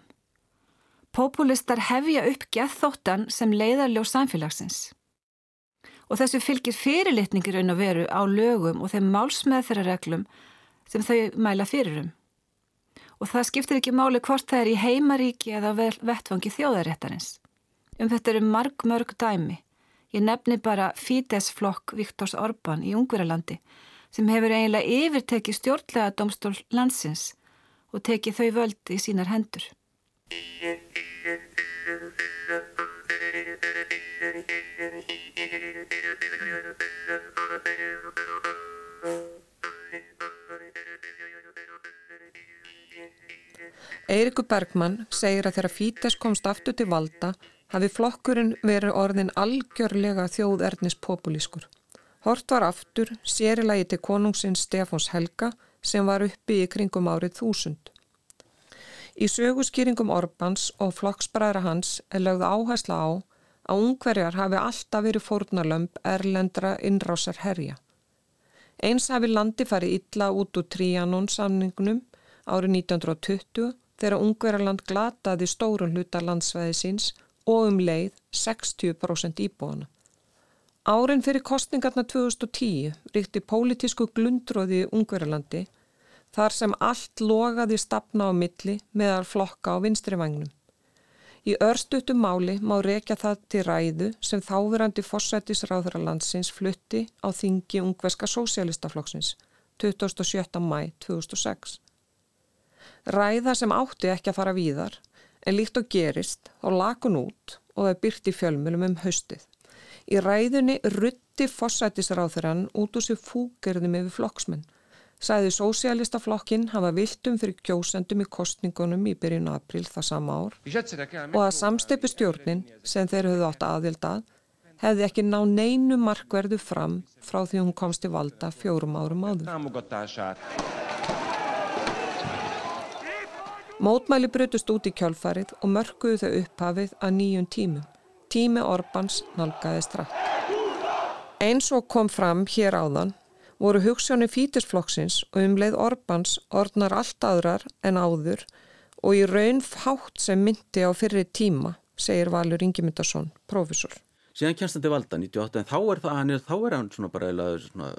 Populistar 1.11 1.81
hefja 1.91 2.23
upp 2.31 2.45
gethóttan 2.55 3.27
sem 3.35 3.51
leiðarljó 3.51 4.05
samfélagsins. 4.07 4.93
Og 6.11 6.21
þessu 6.21 6.39
fylgir 6.43 6.75
fyrirlitningir 6.75 7.57
raun 7.59 7.75
og 7.75 7.81
veru 7.81 8.05
á 8.07 8.23
lögum 8.27 8.83
og 8.83 8.93
þeim 8.93 9.11
málsmeðferðarreglum 9.15 10.25
sem 10.91 11.03
þau 11.07 11.35
mæla 11.35 11.67
fyrirum. 11.67 12.13
Og 13.19 13.31
það 13.31 13.49
skiptir 13.51 13.81
ekki 13.81 13.95
máli 13.95 14.23
hvort 14.23 14.47
það 14.51 14.63
er 14.63 14.71
í 14.71 14.79
heimaríki 14.85 15.55
eða 15.59 15.75
vettfangi 15.79 16.53
þjóðaréttarins. 16.55 17.39
Um 17.99 18.09
þetta 18.09 18.33
eru 18.33 18.45
marg 18.47 18.87
mörg 18.87 19.15
dæmi. 19.19 19.59
Ég 20.15 20.25
nefni 20.27 20.57
bara 20.59 20.93
Fidesz-flokk 20.99 21.95
Viktors 21.99 22.35
Orbán 22.35 22.87
í 22.87 22.95
Ungverjalandi 22.99 23.61
sem 24.11 24.31
hefur 24.31 24.51
eiginlega 24.55 24.97
yfirtekið 25.07 25.59
stjórnlega 25.59 26.15
domstól 26.19 26.57
landsins 26.75 27.35
og 27.95 28.03
tekið 28.07 28.39
þau 28.41 28.49
völdi 28.59 28.97
í 28.97 29.03
sínar 29.03 29.31
hendur. 29.31 29.63
Eirikur 44.11 44.47
Bergmann 44.51 44.97
segir 45.15 45.47
að 45.47 45.57
þegar 45.57 45.73
Fítes 45.73 46.17
komst 46.19 46.47
aftur 46.51 46.75
til 46.75 46.89
valda 46.91 47.31
hafi 47.71 47.89
flokkurinn 47.95 48.57
verið 48.67 48.97
orðin 48.99 49.31
algjörlega 49.39 50.25
þjóðernis 50.35 50.97
populískur. 50.99 51.69
Hort 52.27 52.51
var 52.51 52.67
aftur 52.67 53.13
sérilagi 53.23 53.87
til 53.93 54.01
konungsins 54.03 54.67
Stefáns 54.67 55.13
Helga 55.15 55.53
sem 55.83 56.07
var 56.07 56.25
uppi 56.27 56.65
í 56.65 56.69
kringum 56.69 57.09
árið 57.09 57.39
þúsund. 57.39 57.93
Í 59.21 59.27
söguskýringum 59.29 60.09
Orbans 60.17 60.71
og 60.81 60.95
flokksbræðra 60.97 61.61
hans 61.67 61.99
er 62.09 62.23
lögð 62.25 62.45
áhersla 62.47 62.97
á 62.97 63.09
að 63.71 63.83
ungverjar 63.85 64.39
hafi 64.39 64.57
alltaf 64.57 65.05
verið 65.05 65.27
fórnarlömp 65.27 66.01
erlendra 66.13 66.71
innrásar 66.89 67.43
herja. 67.45 67.77
Eins 68.81 69.11
hafi 69.13 69.29
landi 69.29 69.67
farið 69.69 69.99
illa 69.99 70.31
út 70.33 70.57
úr 70.57 70.67
Tríanón 70.75 71.29
samningnum 71.29 72.01
árið 72.49 72.77
1920 72.79 73.75
þegar 74.01 74.25
ungverjarland 74.25 74.87
glataði 74.89 75.49
stórun 75.53 75.93
hluta 75.93 76.23
landsvæði 76.25 76.77
síns 76.81 77.11
og 77.45 77.69
um 77.69 77.81
leið 77.85 78.17
60% 78.33 79.45
íbúana. 79.45 79.91
Árin 80.89 81.21
fyrir 81.21 81.45
kostningarna 81.45 82.07
2010 82.09 82.97
ríkti 83.15 83.45
pólitísku 83.45 84.09
glundróði 84.17 84.87
í 84.87 84.89
Ungverjalandi 84.97 85.67
þar 86.37 86.55
sem 86.55 86.75
allt 86.81 87.23
logaði 87.25 87.79
stafna 87.81 88.31
á 88.31 88.33
milli 88.33 88.79
meðal 88.93 89.27
flokka 89.27 89.75
á 89.75 89.83
vinstri 89.83 90.19
vagnum. 90.21 90.51
Í 91.49 91.57
örstutum 91.65 92.21
máli 92.21 92.59
má 92.61 92.77
rekja 92.85 93.17
það 93.17 93.45
til 93.49 93.63
ræðu 93.65 94.09
sem 94.21 94.43
þáverandi 94.45 95.03
fórsættisráðurarlandsins 95.07 96.51
flutti 96.53 97.07
á 97.25 97.33
þingi 97.33 97.81
Ungverska 97.81 98.29
Sósialistaflokksins 98.29 99.37
27. 99.81 100.61
mæ 100.61 100.93
2006. 101.01 101.79
Ræða 103.09 103.55
sem 103.57 103.73
átti 103.73 104.11
ekki 104.13 104.31
að 104.33 104.37
fara 104.37 104.53
víðar 104.53 104.99
en 105.47 105.57
líkt 105.57 105.81
og 105.81 105.89
gerist 105.89 106.53
þá 106.61 106.69
lakun 106.77 107.17
út 107.23 107.57
og 107.75 107.87
það 107.87 108.01
byrti 108.05 108.35
fjölmjölum 108.37 108.85
um 108.91 108.99
haustið. 109.05 109.47
Í 110.13 110.21
ræðunni 110.21 110.77
rutti 110.99 111.47
fossætisráþurann 111.49 112.67
út 112.77 112.97
úr 112.99 113.07
sér 113.07 113.21
fúgerðum 113.21 113.97
yfir 114.03 114.17
flokksmenn. 114.19 114.67
Sæði 115.21 115.51
sósialistaflokkin 115.53 116.71
hafa 116.73 116.95
viltum 116.97 117.35
fyrir 117.37 117.59
kjósendum 117.61 118.23
í 118.25 118.27
kostningunum 118.37 119.03
í 119.11 119.13
byrjun 119.21 119.51
april 119.53 119.83
það 119.85 120.07
sama 120.07 120.37
ár 120.47 120.55
og 120.65 121.43
að 121.43 121.51
samsteipu 121.59 122.09
stjórnin 122.09 122.63
sem 122.81 123.11
þeir 123.11 123.29
höfðu 123.29 123.45
átt 123.51 123.67
aðild 123.67 124.07
að 124.09 124.23
hefði 124.81 125.05
ekki 125.05 125.27
ná 125.27 125.37
neinu 125.45 126.01
markverðu 126.01 126.57
fram 126.57 126.97
frá 127.21 127.43
því 127.45 127.61
hún 127.61 127.77
komst 127.77 128.09
í 128.09 128.13
valda 128.15 128.49
fjórum 128.49 128.97
árum 128.97 129.29
áður. 129.29 129.53
Mótmæli 133.81 134.33
brutust 134.33 134.73
út 134.73 134.89
í 134.89 134.97
kjálfarið 134.97 135.53
og 135.61 135.69
mörguðu 135.77 136.17
þau 136.25 136.33
upphafið 136.41 136.97
að 136.97 137.17
nýjum 137.21 137.53
tímum. 137.53 137.87
Tími 138.33 138.65
Orbáns 138.65 139.21
nálgæði 139.37 139.85
strax. 139.85 140.17
Eins 141.41 141.73
og 141.77 141.89
kom 141.93 142.09
fram 142.09 142.47
hér 142.49 142.77
áðan 142.77 143.13
voru 143.61 143.83
hugssjónu 143.85 144.29
fítisflokksins 144.31 145.21
og 145.31 145.43
um 145.45 145.57
leið 145.61 145.77
Orbáns 145.77 146.39
orðnar 146.49 146.95
allt 146.97 147.27
aðrar 147.27 147.67
en 147.85 148.01
áður 148.01 148.47
og 149.05 149.17
í 149.17 149.25
raun 149.29 149.61
fátt 149.65 150.21
sem 150.21 150.41
myndi 150.45 150.85
á 150.85 150.91
fyrri 150.97 151.25
tíma, 151.25 151.77
segir 151.97 152.33
Valur 152.33 152.63
Ingemyndarsson, 152.65 153.31
profesor. 153.49 153.93
Síðan 154.37 154.57
kjænst 154.57 154.79
þetta 154.79 154.93
valda 154.93 155.21
98 155.21 155.61
en 155.61 155.69
þá 155.69 155.79
er 155.81 156.03
það, 156.05 156.17
hann 156.17 156.35
er, 156.35 156.43
þá 156.45 156.57
er 156.57 156.77
hann 156.77 156.91
svona 156.95 157.13
bara 157.13 157.31
eða 157.33 157.49
svona, 157.65 157.91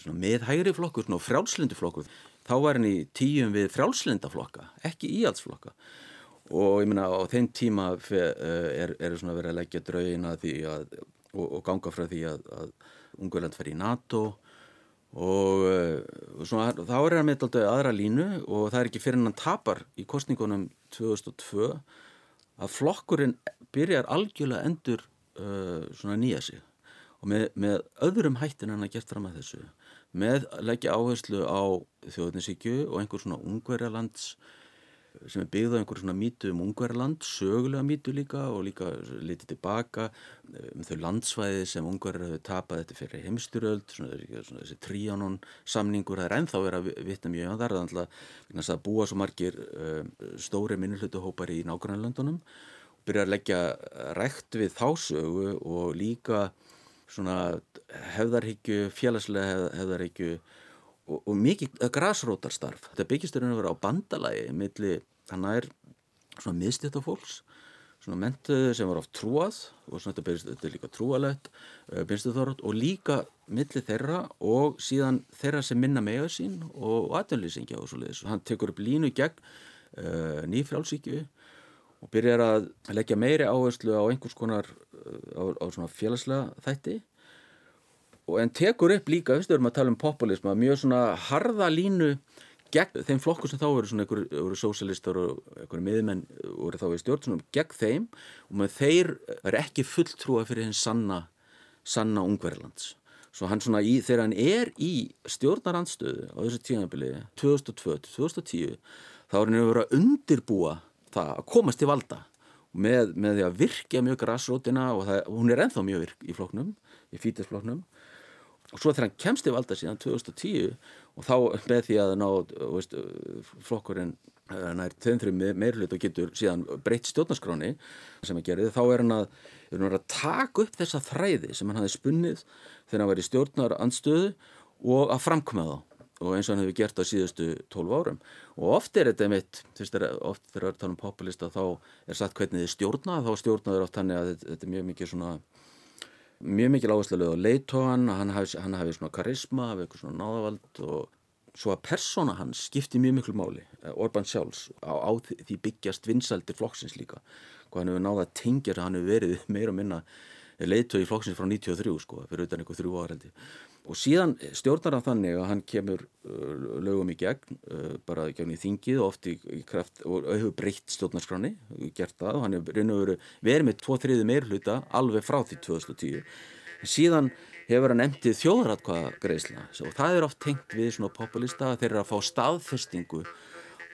svona 0.00 0.20
meðhægri 0.24 0.74
flokkur, 0.76 1.06
svona 1.08 1.24
frjálslindi 1.24 1.76
flokkur 1.76 2.08
þá 2.48 2.54
var 2.64 2.78
henni 2.78 3.08
tíum 3.16 3.52
við 3.56 3.68
frjálslindaflokka, 3.74 4.68
ekki 4.88 5.10
íhaldsflokka 5.20 5.74
og 6.50 6.80
ég 6.82 6.88
minna 6.90 7.06
á 7.06 7.20
þeim 7.30 7.50
tíma 7.54 7.92
eh, 8.10 8.70
er, 8.82 8.94
er 8.98 9.18
svona 9.18 9.36
verið 9.36 9.52
að 9.52 9.60
leggja 9.60 9.84
draugina 9.86 10.32
að, 10.34 10.96
og, 11.34 11.44
og 11.44 11.60
ganga 11.66 11.92
frá 11.94 12.06
því 12.10 12.24
að, 12.32 12.48
að 12.56 12.72
Ungverland 13.20 13.56
fer 13.56 13.70
í 13.70 13.76
NATO 13.78 14.22
og 15.10 15.64
uh, 15.66 16.44
svona, 16.46 16.70
þá 16.76 16.96
er 16.98 17.16
hann 17.18 17.28
með 17.28 17.46
alltaf 17.46 17.66
aðra 17.66 17.92
línu 17.94 18.26
og 18.46 18.68
það 18.70 18.80
er 18.80 18.90
ekki 18.90 19.02
fyrir 19.02 19.20
hann 19.20 19.38
tapar 19.38 19.82
í 19.98 20.06
kostningunum 20.08 20.68
2002 20.94 21.70
að 22.60 22.74
flokkurinn 22.74 23.36
byrjar 23.74 24.08
algjörlega 24.12 24.66
endur 24.68 25.02
uh, 25.40 25.86
svona 25.96 26.18
nýja 26.20 26.42
sig. 26.44 26.62
Og 27.20 27.28
með, 27.28 27.48
með 27.60 27.82
öðrum 28.06 28.38
hættin 28.40 28.72
hann 28.72 28.86
að 28.86 28.94
geta 28.94 29.14
fram 29.14 29.28
að 29.28 29.40
þessu 29.40 29.64
með 30.10 30.46
að 30.50 30.64
leggja 30.66 30.94
áherslu 30.96 31.42
á 31.46 31.62
þjóðninsíkju 32.10 32.76
og 32.88 32.96
einhver 33.00 33.22
svona 33.22 33.38
ungverjalands 33.46 34.32
sem 35.26 35.42
er 35.42 35.48
byggðað 35.52 35.80
einhver 35.80 36.00
svona 36.00 36.14
mítu 36.16 36.50
um 36.54 36.62
ungverjaland, 36.64 37.24
sögulega 37.26 37.84
mítu 37.86 38.14
líka 38.14 38.46
og 38.52 38.62
líka 38.66 38.88
litið 39.20 39.52
tilbaka 39.52 40.08
um 40.74 40.86
þau 40.86 40.96
landsvæði 41.04 41.66
sem 41.68 41.86
ungverjar 41.86 42.26
hefur 42.28 42.42
tapað 42.46 42.82
þetta 42.82 42.98
fyrir 42.98 43.26
heimstyröld, 43.26 43.84
svona, 43.94 44.18
svona 44.46 44.64
þessi 44.64 44.78
tríanón 44.86 45.38
samningur, 45.68 46.22
það 46.22 46.28
er 46.30 46.36
ennþá 46.38 46.62
verið 46.66 46.90
að 46.90 47.08
vitna 47.10 47.34
mjög 47.34 47.54
á 47.54 47.60
þar, 47.62 47.76
þannig 47.80 48.02
að 48.56 48.68
það 48.70 48.82
búa 48.88 49.08
svo 49.08 49.20
margir 49.20 49.60
um, 49.66 50.12
stóri 50.40 50.80
minnulutuhópar 50.80 51.54
í 51.54 51.60
nágrannlöndunum 51.68 52.40
og 52.40 53.04
byrja 53.08 53.26
að 53.26 53.34
leggja 53.34 53.60
rekt 54.18 54.60
við 54.60 54.74
þá 54.78 54.88
sögu 55.00 55.54
og 55.58 55.94
líka 55.98 56.48
svona 57.10 57.36
hefðarhyggju, 58.16 58.90
félagslega 58.94 59.50
hef, 59.50 59.68
hefðarhyggju 59.80 60.34
og, 61.10 61.22
og 61.26 61.36
mikið 61.36 61.80
græsrótarstarf. 61.92 62.90
Þetta 62.92 63.08
byggistur 63.10 63.44
er 63.44 63.54
að 63.54 63.62
vera 63.62 63.74
á 63.74 63.82
bandalagi 63.82 64.44
milli, 64.56 64.98
þannig 65.30 65.60
er 65.60 65.70
svona 66.38 66.60
miðstýtt 66.62 66.98
af 67.00 67.06
fólks, 67.06 67.40
svona 68.00 68.20
mentuðu 68.22 68.70
sem 68.76 68.88
var 68.88 69.00
oft 69.02 69.12
trúað 69.16 69.58
og 69.90 70.00
svona 70.00 70.16
þetta 70.16 70.68
er 70.68 70.74
líka 70.76 70.88
trúalegt, 70.92 71.50
byrjstuðþórat 71.90 72.62
og 72.64 72.76
líka 72.76 73.18
milli 73.50 73.82
þeirra 73.84 74.22
og 74.46 74.78
síðan 74.80 75.20
þeirra 75.36 75.60
sem 75.66 75.80
minna 75.80 76.02
megaðu 76.04 76.32
sín 76.36 76.56
og 76.70 77.12
aðdönlýsingja 77.18 77.80
og 77.80 77.90
svo 77.90 78.00
leiðis. 78.00 78.24
Hann 78.30 78.44
tekur 78.46 78.72
upp 78.72 78.80
línu 78.80 79.10
gegn 79.12 79.36
uh, 79.42 80.46
nýfrálsíkju 80.48 81.20
og 82.00 82.12
byrjar 82.14 82.40
að 82.40 82.70
leggja 82.96 83.18
meiri 83.20 83.48
áherslu 83.50 83.92
á 83.92 84.08
einhvers 84.08 84.38
konar 84.38 84.70
á, 85.36 85.42
á 85.60 85.66
svona 85.68 85.90
félagslega 85.92 86.54
þætti 86.64 86.96
og 87.00 87.09
en 88.38 88.52
tekur 88.54 88.94
upp 88.94 89.10
líka, 89.10 89.34
við 89.38 89.48
stöðum 89.48 89.70
að 89.70 89.76
tala 89.80 89.92
um 89.92 89.98
populisma, 89.98 90.54
mjög 90.58 90.84
svona 90.84 91.02
harða 91.28 91.70
línu 91.72 92.14
gegn 92.74 93.04
þeim 93.06 93.20
flokkur 93.22 93.50
sem 93.50 93.58
þá 93.60 93.66
eru 93.70 93.90
svona 93.90 94.04
einhverju 94.06 94.58
sósialistar 94.58 95.18
og 95.18 95.40
einhverju 95.56 95.86
miðmenn 95.86 96.22
voru 96.54 96.78
þá 96.80 96.86
í 96.94 97.00
stjórn, 97.02 97.24
svona 97.26 97.48
gegn 97.56 97.76
þeim. 97.80 98.06
Og 98.50 98.62
með 98.62 98.76
þeir 98.76 99.12
er 99.50 99.58
ekki 99.64 99.86
fulltrúa 99.86 100.46
fyrir 100.48 100.68
hins 100.68 100.82
sanna 100.84 101.24
sanna 101.86 102.24
ungverðlands. 102.26 102.94
Svo 103.34 103.46
hann 103.50 103.62
svona 103.62 103.82
í, 103.86 103.98
þegar 104.02 104.24
hann 104.26 104.34
er 104.34 104.72
í 104.82 105.10
stjórnarandstöðu 105.30 106.30
á 106.34 106.38
þessu 106.42 106.62
tíðanbili 106.66 107.12
2002-2010 107.40 108.78
þá 109.30 109.36
er 109.38 109.44
hann 109.44 109.60
verið 109.70 109.84
að 109.84 109.94
undirbúa 110.00 110.74
það 111.14 111.32
að 111.36 111.46
komast 111.54 111.80
til 111.80 111.90
valda. 111.90 112.24
Með, 112.70 113.16
með 113.18 113.38
því 113.38 113.44
að 113.46 113.56
virkja 113.58 114.02
mjög 114.06 114.18
græsrótina 114.20 114.90
og 114.94 115.08
það, 115.08 115.20
hún 115.34 115.50
er 115.50 115.62
enþá 115.64 115.82
mjög 115.86 116.02
virk 116.04 116.20
í 116.22 116.34
floknum, 116.36 116.68
í 117.10 117.18
fítisfloknum 117.18 117.80
og 118.70 118.78
svo 118.78 118.92
þegar 118.92 119.08
hann 119.08 119.20
kemst 119.20 119.46
til 119.46 119.54
valda 119.54 119.76
síðan 119.78 119.98
2010 120.02 120.74
og 121.18 121.26
þá 121.26 121.34
með 121.70 121.86
því 121.88 121.96
að 122.02 122.12
ná 122.20 122.26
veist, 122.76 122.94
flokkurinn 123.66 124.14
eh, 124.52 124.70
nær 124.78 124.94
þeimþrið 125.02 125.58
meirlut 125.58 125.96
og 125.96 126.02
getur 126.02 126.32
síðan 126.38 126.64
breytt 126.84 127.10
stjórnarskráni 127.10 127.74
sem 128.22 128.36
hann 128.36 128.46
gerði, 128.46 128.70
þá 128.74 128.82
er 128.86 129.04
hann 129.04 129.16
að, 129.18 129.28
er 129.70 129.82
hann 129.82 129.98
að 129.98 130.08
taka 130.14 130.66
upp 130.66 130.78
þessa 130.78 131.02
þræði 131.10 131.54
sem 131.56 131.70
hann 131.70 131.82
hafi 131.82 131.94
spunnið 131.96 132.44
þegar 132.90 133.04
hann 133.04 133.12
var 133.12 133.22
í 133.22 133.26
stjórnar 133.26 133.76
anstöðu 133.80 134.34
og 134.80 135.14
að 135.14 135.24
framkoma 135.26 135.68
þá. 135.68 135.78
Og 136.20 136.34
eins 136.36 136.50
og 136.50 136.52
hann 136.52 136.66
hefur 136.66 136.76
gert 136.76 136.98
á 137.00 137.04
síðustu 137.08 137.46
12 137.72 137.92
árum. 137.96 138.18
Og 138.60 138.74
oft 138.76 138.98
er 139.00 139.08
þetta 139.08 139.28
mitt, 139.32 139.62
oft 139.72 140.42
þegar 140.52 140.66
það 140.66 140.66
er 140.68 140.74
talað 140.82 140.90
um 140.90 140.98
populista 141.00 141.48
þá 141.48 141.62
er 142.12 142.18
satt 142.18 142.34
hvernig 142.36 142.66
þið 142.66 142.72
stjórna 142.74 143.22
þá 143.24 143.30
stjórnaður 143.40 143.84
oft 143.86 143.96
hann 143.96 144.12
að 144.12 144.34
þetta 144.42 144.66
er 144.66 144.72
mjög 144.74 144.84
mikið 144.90 145.10
svona 145.14 145.30
mjög 146.40 146.70
mikið 146.74 146.92
áherslu 146.94 147.30
á 147.30 147.36
leitóhan, 147.36 148.08
hann 148.08 148.32
hafi, 148.32 148.58
hann 148.58 148.76
hafi 148.78 148.94
svona 148.96 149.12
karisma, 149.12 149.70
hafi 149.72 149.84
eitthvað 149.84 150.04
svona 150.04 150.20
náðavald 150.20 150.80
og 150.86 151.56
svo 151.58 151.74
að 151.74 151.82
persóna 151.84 152.36
hans 152.38 152.66
skipti 152.70 153.00
mjög 153.02 153.18
miklu 153.18 153.34
máli, 153.36 153.64
eh, 153.82 153.92
Orban 153.94 154.24
sjálfs 154.24 154.70
á, 154.80 154.92
á 154.94 155.10
því 155.20 155.58
byggjast 155.60 156.06
vinsaldir 156.08 156.56
flokksins 156.56 156.96
líka, 156.96 157.20
hvað 157.70 157.82
hann 157.82 157.92
hefur 157.92 158.06
náða 158.06 158.26
að 158.26 158.34
tengja 158.40 158.76
hann 158.78 158.96
hefur 158.96 159.12
verið 159.12 159.48
meira 159.48 159.74
og 159.74 159.76
minna 159.76 160.02
leitói 160.60 161.04
flokksins 161.08 161.36
frá 161.36 161.46
93 161.48 161.98
sko, 162.00 162.24
fyrir 162.30 162.46
utan 162.48 162.60
eitthvað 162.60 162.80
þrjú 162.80 162.96
ára 163.00 163.20
og 163.88 163.98
síðan 163.98 164.34
stjórnar 164.56 164.98
hann 164.98 165.06
þannig 165.06 165.38
að 165.38 165.48
hann 165.50 165.62
kemur 165.72 166.04
uh, 166.04 166.54
lögum 166.84 167.12
í 167.12 167.16
gegn 167.18 167.58
uh, 167.72 167.94
bara 168.06 168.28
gegn 168.36 168.54
í 168.54 168.58
þingið 168.60 169.00
og 169.00 169.12
oft 169.12 169.28
í, 169.30 169.36
í 169.56 169.62
kraft 169.66 170.02
og 170.04 170.28
hefur 170.28 170.54
breytt 170.56 170.92
stjórnarskráni 170.92 171.54
gert 171.96 172.16
það 172.20 172.38
og 172.38 172.46
hann 172.46 172.58
hefur 172.58 173.14
verið 173.40 173.68
með 173.68 173.78
tvo 173.84 173.98
þriði 174.00 174.26
meirhluta 174.28 174.80
alveg 174.96 175.26
frá 175.26 175.40
því 175.42 175.60
2010 175.66 176.24
síðan 176.84 177.30
hefur 177.70 177.94
hann 177.94 178.06
emtið 178.06 178.40
þjóðratkvaða 178.40 179.14
greiðsla 179.22 179.60
og 179.86 179.96
það 179.96 180.16
er 180.16 180.26
oft 180.26 180.40
tengt 180.42 180.76
við 180.76 180.90
svona 180.96 181.14
populista 181.14 181.64
að 181.70 181.78
þeir 181.82 181.92
eru 181.92 182.02
að 182.02 182.10
fá 182.10 182.18
staðfestingu 182.30 183.20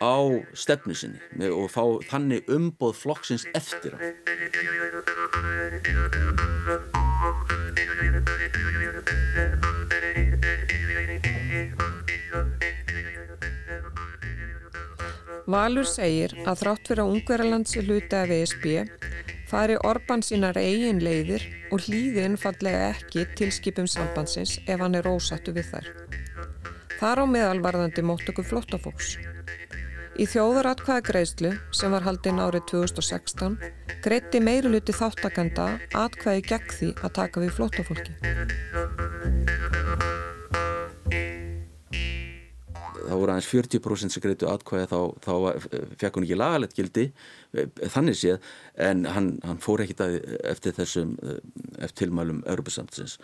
á 0.01 0.17
stefnu 0.53 0.95
sinni 0.97 1.49
og 1.53 1.71
fá 1.73 1.85
þannig 2.11 2.41
umboð 2.53 2.95
flokksins 3.01 3.45
eftir 3.57 3.93
hann 3.97 4.15
Valur 15.47 15.87
segir 15.87 16.33
að 16.43 16.63
þrátt 16.65 16.89
fyrir 16.91 17.01
að 17.05 17.13
Ungverðarlandsi 17.15 17.83
hluti 17.87 18.17
af 18.19 18.33
ESB 18.35 18.65
fari 19.47 19.77
Orban 19.87 20.25
sínar 20.27 20.59
eigin 20.59 20.99
leiðir 20.99 21.45
og 21.71 21.85
hlýði 21.85 22.25
innfallega 22.27 22.89
ekki 22.97 23.29
tilskipum 23.39 23.87
sambandsins 23.87 24.57
ef 24.67 24.83
hann 24.83 24.99
er 24.99 25.07
ósattu 25.07 25.55
við 25.55 25.71
þær. 25.71 25.87
Þar 26.99 27.23
á 27.23 27.25
meðalvarðandi 27.31 28.03
móttöku 28.09 28.43
flottafóks. 28.43 29.15
Í 30.19 30.27
þjóðaratkvæða 30.33 31.07
greiðslu 31.13 31.53
sem 31.77 31.95
var 31.95 32.07
haldinn 32.09 32.43
árið 32.43 32.67
2016 32.73 33.59
greitti 34.03 34.43
meiruluti 34.43 34.97
þáttakanda 34.97 35.69
atkvæði 35.95 36.47
gegn 36.51 36.75
því 36.81 36.91
að 37.05 37.17
taka 37.21 37.45
við 37.45 37.55
flottafólki. 37.61 38.19
Þá 43.09 43.15
voru 43.17 43.35
aðeins 43.35 43.51
40% 43.51 44.15
sem 44.15 44.25
greitu 44.25 44.49
atkvæði 44.51 44.91
þá, 44.93 45.01
þá 45.25 45.35
fekk 46.01 46.19
hún 46.19 46.29
ekki 46.29 46.39
lagalegt 46.39 46.77
gildi 46.79 47.09
eh, 47.57 47.69
þannig 47.93 48.21
séð 48.21 48.55
en 48.89 49.05
hann, 49.11 49.35
hann 49.47 49.61
fór 49.63 49.85
ekki 49.85 49.99
það 49.99 50.17
eftir 50.53 50.79
þessum 50.79 51.19
eh, 51.23 51.43
eftir 51.81 52.07
tilmælum 52.07 52.43
Európa-samtsins 52.47 53.19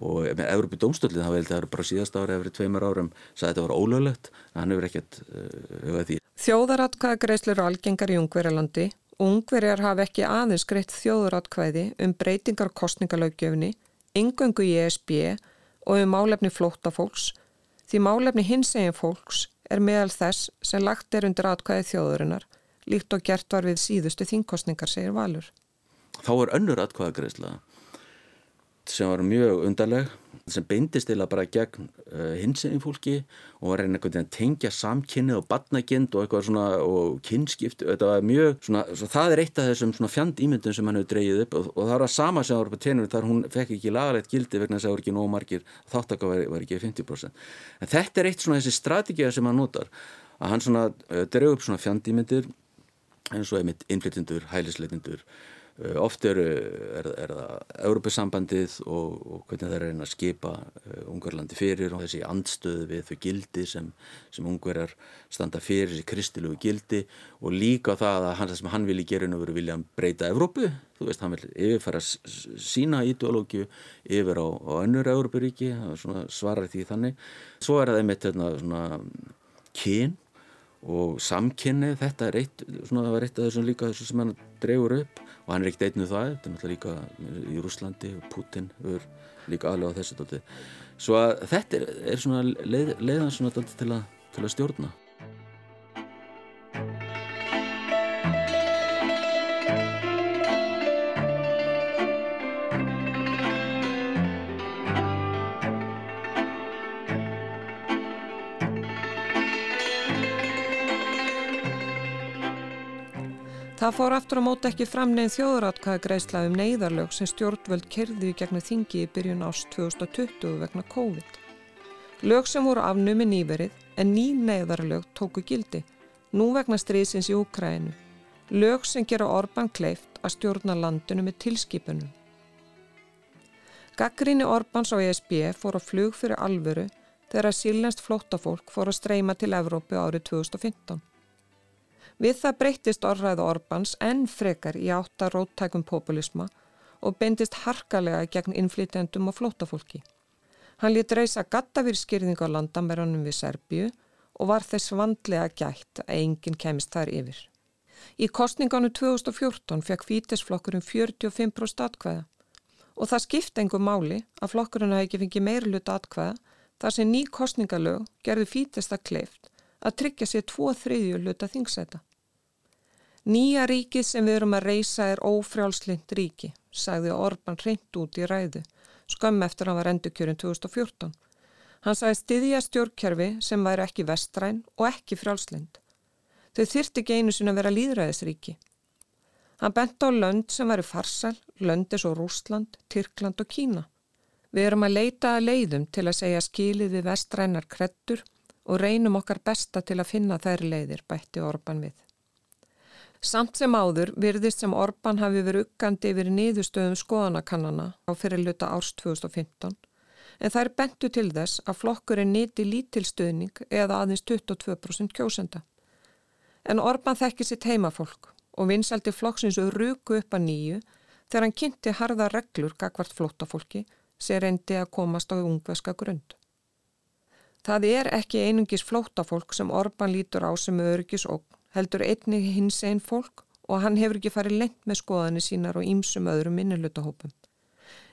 og 0.00 0.30
með 0.32 0.46
Európa-dómstöldin 0.46 1.26
það 1.26 1.36
veldi 1.36 1.46
að 1.46 1.52
það 1.52 1.60
eru 1.60 1.72
bara 1.74 1.90
síðast 1.90 2.16
ára 2.16 2.38
eftir 2.38 2.56
tveimur 2.56 2.86
árum 2.88 3.12
sagði 3.34 3.50
þetta 3.50 3.66
var 3.66 3.76
ólöglegt 3.76 4.30
en 4.32 4.62
hann 4.62 4.72
hefur 4.72 4.88
ekkert 4.88 5.20
hugað 5.28 6.00
uh, 6.00 6.06
því. 6.08 6.16
Þjóðaratkvæðagreislur 6.40 7.60
og 7.60 7.68
algengar 7.68 8.12
í 8.14 8.16
Ungverjalandi 8.16 8.86
Ungverjar 9.20 9.82
hafi 9.84 10.06
ekki 10.06 10.22
aðeins 10.24 10.64
greitt 10.64 10.94
þjóðaratkvæði 10.96 11.82
um 12.00 12.14
breytingar 12.16 12.70
og 12.70 12.76
kostningalögjöfni, 12.80 13.74
yngöngu 14.16 14.64
í 14.64 14.78
ESB 14.80 15.12
og 15.84 16.00
um 16.00 16.14
álefni 16.16 16.48
flótafólks 16.48 17.34
Því 17.90 17.98
málefni 18.06 18.44
hins 18.46 18.68
eginn 18.78 18.94
fólks 18.94 19.48
er 19.66 19.80
meðal 19.82 20.12
þess 20.14 20.50
sem 20.62 20.82
lagt 20.84 21.14
er 21.18 21.24
undir 21.26 21.48
atkvæði 21.50 21.88
þjóðurinnar, 21.88 22.44
líkt 22.86 23.16
og 23.16 23.24
gert 23.26 23.50
var 23.50 23.66
við 23.66 23.80
síðustu 23.82 24.26
þingkostningar, 24.30 24.90
segir 24.90 25.16
Valur. 25.16 25.48
Þá 26.22 26.32
er 26.36 26.52
önnur 26.60 26.82
atkvæðagreisla 26.84 27.56
sem 28.90 29.10
var 29.10 29.22
mjög 29.26 29.64
undarleg 29.66 30.12
sem 30.52 30.64
beindist 30.66 31.10
eða 31.12 31.26
bara 31.30 31.46
gegn 31.48 31.88
uh, 31.88 32.34
hinsegin 32.38 32.82
fólki 32.82 33.16
og 33.60 33.72
var 33.72 33.82
einhvern 33.82 34.04
veginn 34.04 34.26
að 34.26 34.30
tengja 34.34 34.70
samkynni 34.74 35.34
og 35.36 35.46
batnagind 35.50 36.14
og 36.14 36.24
eitthvað 36.24 36.46
svona 36.48 36.64
og 36.84 37.20
kynskipt. 37.26 37.84
Þetta 37.86 38.08
var 38.10 38.26
mjög 38.26 38.56
svona, 38.66 38.84
það 39.00 39.34
er 39.34 39.42
eitt 39.44 39.60
af 39.60 39.68
þessum 39.70 39.94
svona 39.96 40.12
fjand 40.12 40.42
ímyndum 40.44 40.76
sem 40.76 40.90
hann 40.90 41.00
hefur 41.00 41.10
dreyið 41.14 41.44
upp 41.44 41.58
og, 41.60 41.68
og 41.74 41.82
það 41.82 41.92
var 41.94 42.06
að 42.06 42.14
sama 42.16 42.46
sem 42.46 42.60
var 42.60 42.72
upp 42.72 42.78
á 42.80 42.84
tenur 42.86 43.12
þar 43.12 43.28
hún 43.28 43.44
fekk 43.56 43.76
ekki 43.76 43.94
lagalegt 43.94 44.32
gildi 44.32 44.62
vegna 44.62 44.78
þess 44.78 44.86
að 44.86 44.88
það 44.88 44.96
voru 44.96 45.06
ekki 45.06 45.16
nóg 45.18 45.30
margir 45.34 45.68
þáttaka 45.92 46.32
var, 46.32 46.42
var 46.54 46.66
ekki 46.66 46.80
50% 46.82 47.44
en 47.80 47.92
þetta 47.94 48.22
er 48.22 48.30
eitt 48.30 48.44
svona 48.44 48.58
þessi 48.60 48.74
strategið 48.78 49.36
sem 49.36 49.50
hann 49.50 49.60
notar 49.60 49.88
að 50.40 50.54
hann 50.54 50.64
svona 50.64 50.88
uh, 50.90 51.24
dreyið 51.30 51.54
upp 51.54 51.64
svona 51.66 51.82
fjand 51.82 52.10
ímyndir 52.10 52.50
eins 53.30 53.52
og 53.52 53.60
einmitt 53.60 53.84
innflytjendur, 53.86 54.48
hælisleitindur 54.50 55.22
Eh, 55.22 55.59
oft 56.00 56.24
er, 56.28 56.38
er, 57.00 57.06
er 57.22 57.32
það 57.32 57.76
Europasambandið 57.88 58.74
og, 58.84 59.14
og 59.20 59.44
hvernig 59.48 59.70
það 59.70 59.76
er 59.76 59.86
að 59.88 60.10
skipa 60.10 60.52
uh, 60.60 60.98
Ungarlandi 61.08 61.56
fyrir 61.56 61.94
og 61.96 62.04
þessi 62.04 62.20
andstöðu 62.26 62.88
við 62.90 63.06
þau 63.08 63.18
gildi 63.24 63.64
sem, 63.68 63.88
sem 64.34 64.50
Ungarar 64.50 64.92
standa 65.32 65.62
fyrir, 65.64 65.94
þessi 65.94 66.06
kristilugu 66.10 66.58
gildi 66.60 67.02
og 67.40 67.56
líka 67.56 67.96
það 68.00 68.28
að 68.28 68.36
hann, 68.40 68.52
það 68.52 68.60
sem 68.60 68.70
hann 68.74 68.88
vilji 68.90 69.06
gera 69.14 69.30
og 69.36 69.52
vilja 69.56 69.78
breyta 69.96 70.28
Evrópu. 70.28 70.68
Þú 71.00 71.08
veist, 71.08 71.22
hann 71.24 71.32
vil 71.32 71.46
yfirfæra 71.48 72.00
sína 72.04 73.00
ideológiu 73.08 73.64
yfir 74.04 74.36
á, 74.36 74.48
á 74.52 74.72
önnur 74.82 75.08
Európaríki, 75.08 75.72
svarar 76.28 76.68
því 76.68 76.84
þannig. 76.90 77.22
Svo 77.64 77.78
er 77.80 77.94
það 77.94 78.02
einmitt 78.02 78.26
hérna, 78.28 78.50
svona, 78.60 78.82
kyn 79.80 80.18
og 80.80 81.18
samkynni, 81.20 81.94
þetta 82.00 82.28
er 82.28 82.40
eitt 82.40 82.62
svona, 82.88 83.06
það 83.06 83.14
var 83.14 83.26
eitt 83.26 83.38
af 83.38 83.48
þessum 83.48 83.66
líka 83.68 83.88
þessum 83.90 84.10
sem 84.10 84.22
hann 84.24 84.36
drefur 84.60 84.96
upp 85.00 85.20
og 85.50 85.56
hann 85.56 85.64
er 85.64 85.72
ekkert 85.72 85.96
einu 85.96 86.06
það 86.06 86.28
þetta 86.28 86.46
er 86.46 86.52
náttúrulega 86.54 86.70
líka 86.70 87.48
í 87.50 87.62
Rúslandi 87.64 88.10
Putin 88.30 88.68
er 88.86 89.06
líka 89.50 89.72
aðlega 89.72 89.90
á 89.90 89.98
þessu 89.98 90.18
dálti. 90.20 90.38
svo 90.94 91.16
að 91.18 91.32
þetta 91.50 91.80
er, 91.80 91.86
er 92.12 92.22
svona 92.22 92.42
leið, 92.46 92.92
leiðan 93.02 93.32
svona 93.34 93.50
til 93.58 93.88
að, 93.90 94.04
til 94.36 94.44
að 94.44 94.52
stjórna 94.54 94.92
Það 113.90 113.96
fór 113.98 114.14
aftur 114.14 114.38
á 114.38 114.42
móti 114.46 114.68
ekki 114.68 114.84
fram 114.86 115.12
neginn 115.16 115.32
þjóðratkvæða 115.34 116.00
greiðsla 116.04 116.40
um 116.46 116.52
neyðarlög 116.54 117.14
sem 117.16 117.26
stjórnvöld 117.26 117.88
kerði 117.90 118.28
í 118.30 118.36
gegnum 118.38 118.62
þingi 118.62 119.00
í 119.02 119.08
byrjun 119.10 119.42
ást 119.42 119.66
2020 119.74 120.60
vegna 120.60 120.84
COVID. 120.92 121.38
Lög 122.30 122.46
sem 122.46 122.68
voru 122.70 122.84
afnumi 122.86 123.26
nýverið 123.26 123.82
en 123.98 124.12
ný 124.14 124.28
neyðarlög 124.38 125.10
tóku 125.18 125.42
gildi, 125.42 125.82
nú 126.30 126.52
vegna 126.54 126.78
strísins 126.78 127.32
í 127.32 127.34
Úkrænu. 127.34 127.90
Lög 128.62 128.86
sem 128.86 129.02
gera 129.02 129.26
Orban 129.26 129.72
kleift 129.74 130.22
að 130.22 130.36
stjórna 130.36 130.78
landinu 130.78 131.26
með 131.26 131.40
tilskipunum. 131.48 132.14
Gaggríni 133.98 134.46
Orbans 134.46 134.94
á 134.94 135.02
ESB 135.02 135.50
fór 135.58 135.82
á 135.82 135.88
flug 135.90 136.14
fyrir 136.14 136.38
alvöru 136.38 136.86
þegar 137.26 137.50
að 137.50 137.58
sílnest 137.64 138.06
flóttafólk 138.06 138.70
fór 138.70 138.94
að 138.94 139.00
streyma 139.02 139.34
til 139.34 139.50
Evrópu 139.50 139.98
árið 139.98 140.28
2015. 140.30 141.02
Við 142.20 142.36
það 142.36 142.56
breyttist 142.60 143.06
orðræðu 143.08 143.44
Orbáns 143.48 143.94
enn 144.04 144.26
frekar 144.28 144.76
í 144.76 144.90
átta 144.92 145.30
róttækum 145.32 145.84
populisma 145.88 146.50
og 147.00 147.16
beindist 147.16 147.62
harkalega 147.64 148.26
gegn 148.28 148.56
innflytjandum 148.60 149.30
og 149.30 149.38
flótafólki. 149.38 150.02
Hann 150.84 150.92
lít 150.92 151.14
reysa 151.16 151.46
gattavýrskýrðing 151.48 152.40
á 152.44 152.46
landamærunum 152.48 153.24
við 153.24 153.38
Serbíu 153.38 153.86
og 154.36 154.50
var 154.52 154.64
þess 154.64 154.92
vandlega 154.92 155.48
gætt 155.62 156.02
að 156.04 156.12
enginn 156.18 156.60
kemist 156.60 156.92
þar 156.92 157.12
yfir. 157.12 157.40
Í 158.20 158.28
kostningánu 158.28 158.92
2014 158.96 159.80
fekk 159.84 160.04
Fítisflokkur 160.08 160.76
um 160.76 160.84
45% 160.84 161.84
atkvæða 161.86 162.26
og 163.00 163.08
það 163.08 163.24
skipta 163.24 163.64
engum 163.64 163.86
máli 163.88 164.20
að 164.44 164.52
flokkurinn 164.54 164.92
hafi 164.92 165.08
ekki 165.08 165.22
fengið 165.24 165.46
meira 165.46 165.72
luta 165.72 165.96
atkvæða 165.96 166.36
þar 166.80 166.96
sem 166.96 167.12
ný 167.12 167.24
kostningalög 167.32 168.04
gerði 168.24 168.48
fítesta 168.48 169.00
kleift 169.00 169.48
að 169.80 169.96
tryggja 170.02 170.28
sér 170.28 170.44
tvo 170.48 170.72
þriðju 170.76 171.20
luta 171.24 171.48
þingsæta. 171.48 172.00
Nýja 173.28 173.66
ríkið 173.68 174.06
sem 174.06 174.24
við 174.24 174.38
erum 174.38 174.54
að 174.56 174.66
reysa 174.70 175.10
er 175.12 175.20
ófrjálslind 175.20 176.14
ríki, 176.16 176.54
sagði 176.72 177.12
Orban 177.12 177.58
reynd 177.60 177.98
út 178.00 178.16
í 178.16 178.24
ræðu, 178.24 178.62
skömm 179.12 179.42
eftir 179.44 179.68
hann 179.68 179.76
var 179.76 179.90
endurkjörinn 179.92 180.38
2014. 180.40 181.12
Hann 181.84 181.96
sagði 181.96 182.16
stiðja 182.16 182.62
stjórnkjörfi 182.64 183.28
sem 183.44 183.64
væri 183.64 183.84
ekki 183.84 184.06
vestræn 184.08 184.64
og 184.78 184.88
ekki 184.88 185.20
frjálslind. 185.20 185.78
Þau 186.56 186.64
þyrti 186.72 187.04
ekki 187.04 187.20
einu 187.20 187.32
sinna 187.36 187.52
að 187.52 187.60
vera 187.60 187.76
líðræðisríki. 187.76 188.56
Hann 189.60 189.76
bent 189.76 190.00
á 190.00 190.08
lönd 190.08 190.48
sem 190.48 190.72
væri 190.72 190.84
farsal, 190.84 191.36
lönd 191.60 191.92
eins 191.92 192.06
og 192.08 192.16
Rúsland, 192.16 192.80
Tyrkland 192.88 193.40
og 193.44 193.48
Kína. 193.52 193.84
Við 194.50 194.66
erum 194.66 194.86
að 194.88 194.96
leita 194.96 195.36
að 195.36 195.46
leiðum 195.46 195.84
til 195.92 196.06
að 196.08 196.16
segja 196.22 196.40
skilið 196.42 196.96
við 196.96 197.04
vestrænar 197.06 197.68
krettur 197.68 198.24
og 198.64 198.80
reynum 198.80 199.20
okkar 199.20 199.42
besta 199.44 199.84
til 199.84 200.00
að 200.00 200.08
finna 200.08 200.40
þær 200.40 200.64
leiðir, 200.64 201.04
bætti 201.06 201.44
Orban 201.44 201.84
við. 201.84 201.94
Samt 203.20 203.58
sem 203.60 203.74
áður 203.76 204.14
virðist 204.16 204.62
sem 204.62 204.72
Orban 204.72 205.18
hafi 205.20 205.42
verið 205.44 205.66
uggandi 205.66 206.12
yfir 206.14 206.30
niðurstöðum 206.32 206.96
skoðanakannana 206.96 207.92
á 208.08 208.10
fyrirluta 208.16 208.70
árs 208.72 208.94
2015 208.96 209.76
en 210.40 210.54
er 210.56 210.70
bentu 210.76 211.10
til 211.12 211.28
þess 211.36 211.60
að 211.68 211.78
flokkurinn 211.82 212.32
nýti 212.32 212.64
lítilstöðning 212.64 213.60
eða 213.68 214.00
aðeins 214.00 214.24
22% 214.24 215.12
kjósenda. 215.12 215.60
En 216.64 216.80
Orban 216.80 217.16
þekki 217.16 217.44
sitt 217.44 217.66
heimafólk 217.68 218.32
og 218.56 218.70
vinsaldi 218.72 219.12
flokksins 219.12 219.60
ruku 219.76 220.16
upp 220.20 220.34
að 220.36 220.46
nýju 220.46 220.80
þegar 221.28 221.44
hann 221.44 221.56
kynnti 221.60 221.96
harða 222.00 222.28
reglur 222.32 222.74
gagvart 222.78 223.12
flóttafólki 223.16 223.84
sem 224.20 224.40
reyndi 224.40 224.80
að 224.80 224.90
komast 224.96 225.32
á 225.32 225.36
ungveska 225.36 225.92
grund. 225.92 226.36
Það 227.60 227.84
er 227.84 228.08
ekki 228.16 228.40
einungis 228.48 228.84
flóttafólk 228.84 229.52
sem 229.52 229.70
Orban 229.70 230.12
lítur 230.12 230.48
á 230.48 230.52
sem 230.56 230.80
örgis 230.80 231.26
og 231.28 231.44
heldur 231.76 232.04
einnig 232.04 232.50
hins 232.54 232.82
einn 232.84 233.00
fólk 233.00 233.44
og 233.70 233.84
hann 233.84 233.98
hefur 234.00 234.18
ekki 234.18 234.32
farið 234.34 234.58
lengt 234.62 234.86
með 234.88 235.00
skoðanir 235.02 235.46
sínar 235.46 235.78
og 235.78 235.86
ímsum 235.86 236.28
öðrum 236.30 236.56
minnulutahópum. 236.58 237.32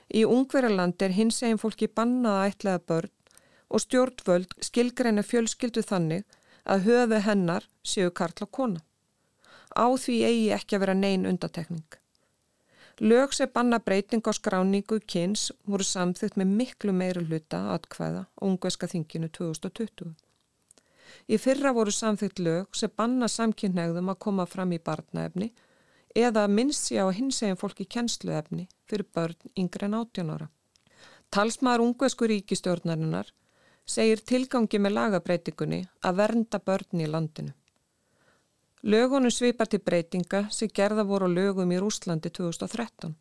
Í 0.08 0.24
ungverðarland 0.24 1.02
er 1.04 1.16
hins 1.16 1.42
einn 1.42 1.60
fólki 1.60 1.88
bannað 1.90 2.38
að 2.40 2.50
ætlaða 2.52 2.84
börn 2.90 3.14
og 3.68 3.82
stjórnvöld 3.84 4.54
skilgreina 4.64 5.24
fjölskyldu 5.26 5.82
þannig 5.84 6.24
að 6.64 6.84
höfu 6.88 7.22
hennar 7.26 7.66
séu 7.84 8.12
karl 8.20 8.44
og 8.46 8.52
kona. 8.52 8.84
Á 9.76 9.86
því 10.00 10.16
eigi 10.28 10.52
ekki 10.56 10.76
að 10.76 10.84
vera 10.84 10.94
neyn 10.96 11.26
undatekning. 11.28 11.98
Lög 12.98 13.34
sem 13.36 13.50
banna 13.54 13.78
breyting 13.78 14.24
á 14.26 14.32
skráningu 14.34 14.98
kynns 15.06 15.52
voru 15.70 15.84
samþygt 15.86 16.38
með 16.40 16.54
miklu 16.60 16.94
meira 16.94 17.22
hluta 17.22 17.60
atkvæða 17.76 18.24
á 18.26 18.42
ungveska 18.42 18.88
þinginu 18.90 19.28
2020. 19.28 20.16
Í 21.28 21.38
fyrra 21.40 21.72
voru 21.76 21.92
samþygt 21.94 22.42
lög 22.44 22.76
sem 22.76 22.92
banna 22.96 23.28
samkynneigðum 23.28 24.12
að 24.12 24.20
koma 24.26 24.46
fram 24.46 24.72
í 24.72 24.80
barnaefni 24.82 25.52
eða 26.16 26.46
minnst 26.48 26.88
sé 26.88 26.98
á 26.98 27.08
hinsegin 27.12 27.58
fólki 27.60 27.84
kennsluefni 27.84 28.68
fyrir 28.88 29.06
börn 29.14 29.52
yngre 29.56 29.86
en 29.86 29.98
18 30.00 30.32
ára. 30.34 30.48
Talsmaður 31.30 31.84
ungvesku 31.84 32.28
ríkistjórnarinnar 32.30 33.32
segir 33.84 34.20
tilgangi 34.24 34.80
með 34.80 34.96
lagabreitingunni 34.96 35.80
að 36.04 36.20
vernda 36.22 36.60
börn 36.64 37.04
í 37.04 37.08
landinu. 37.08 37.54
Lögunum 38.82 39.32
svipar 39.34 39.68
til 39.68 39.82
breytinga 39.84 40.44
sem 40.54 40.70
gerða 40.70 41.04
voru 41.04 41.28
lögum 41.28 41.72
í 41.74 41.80
Rúslandi 41.82 42.30
2013. 42.30 43.16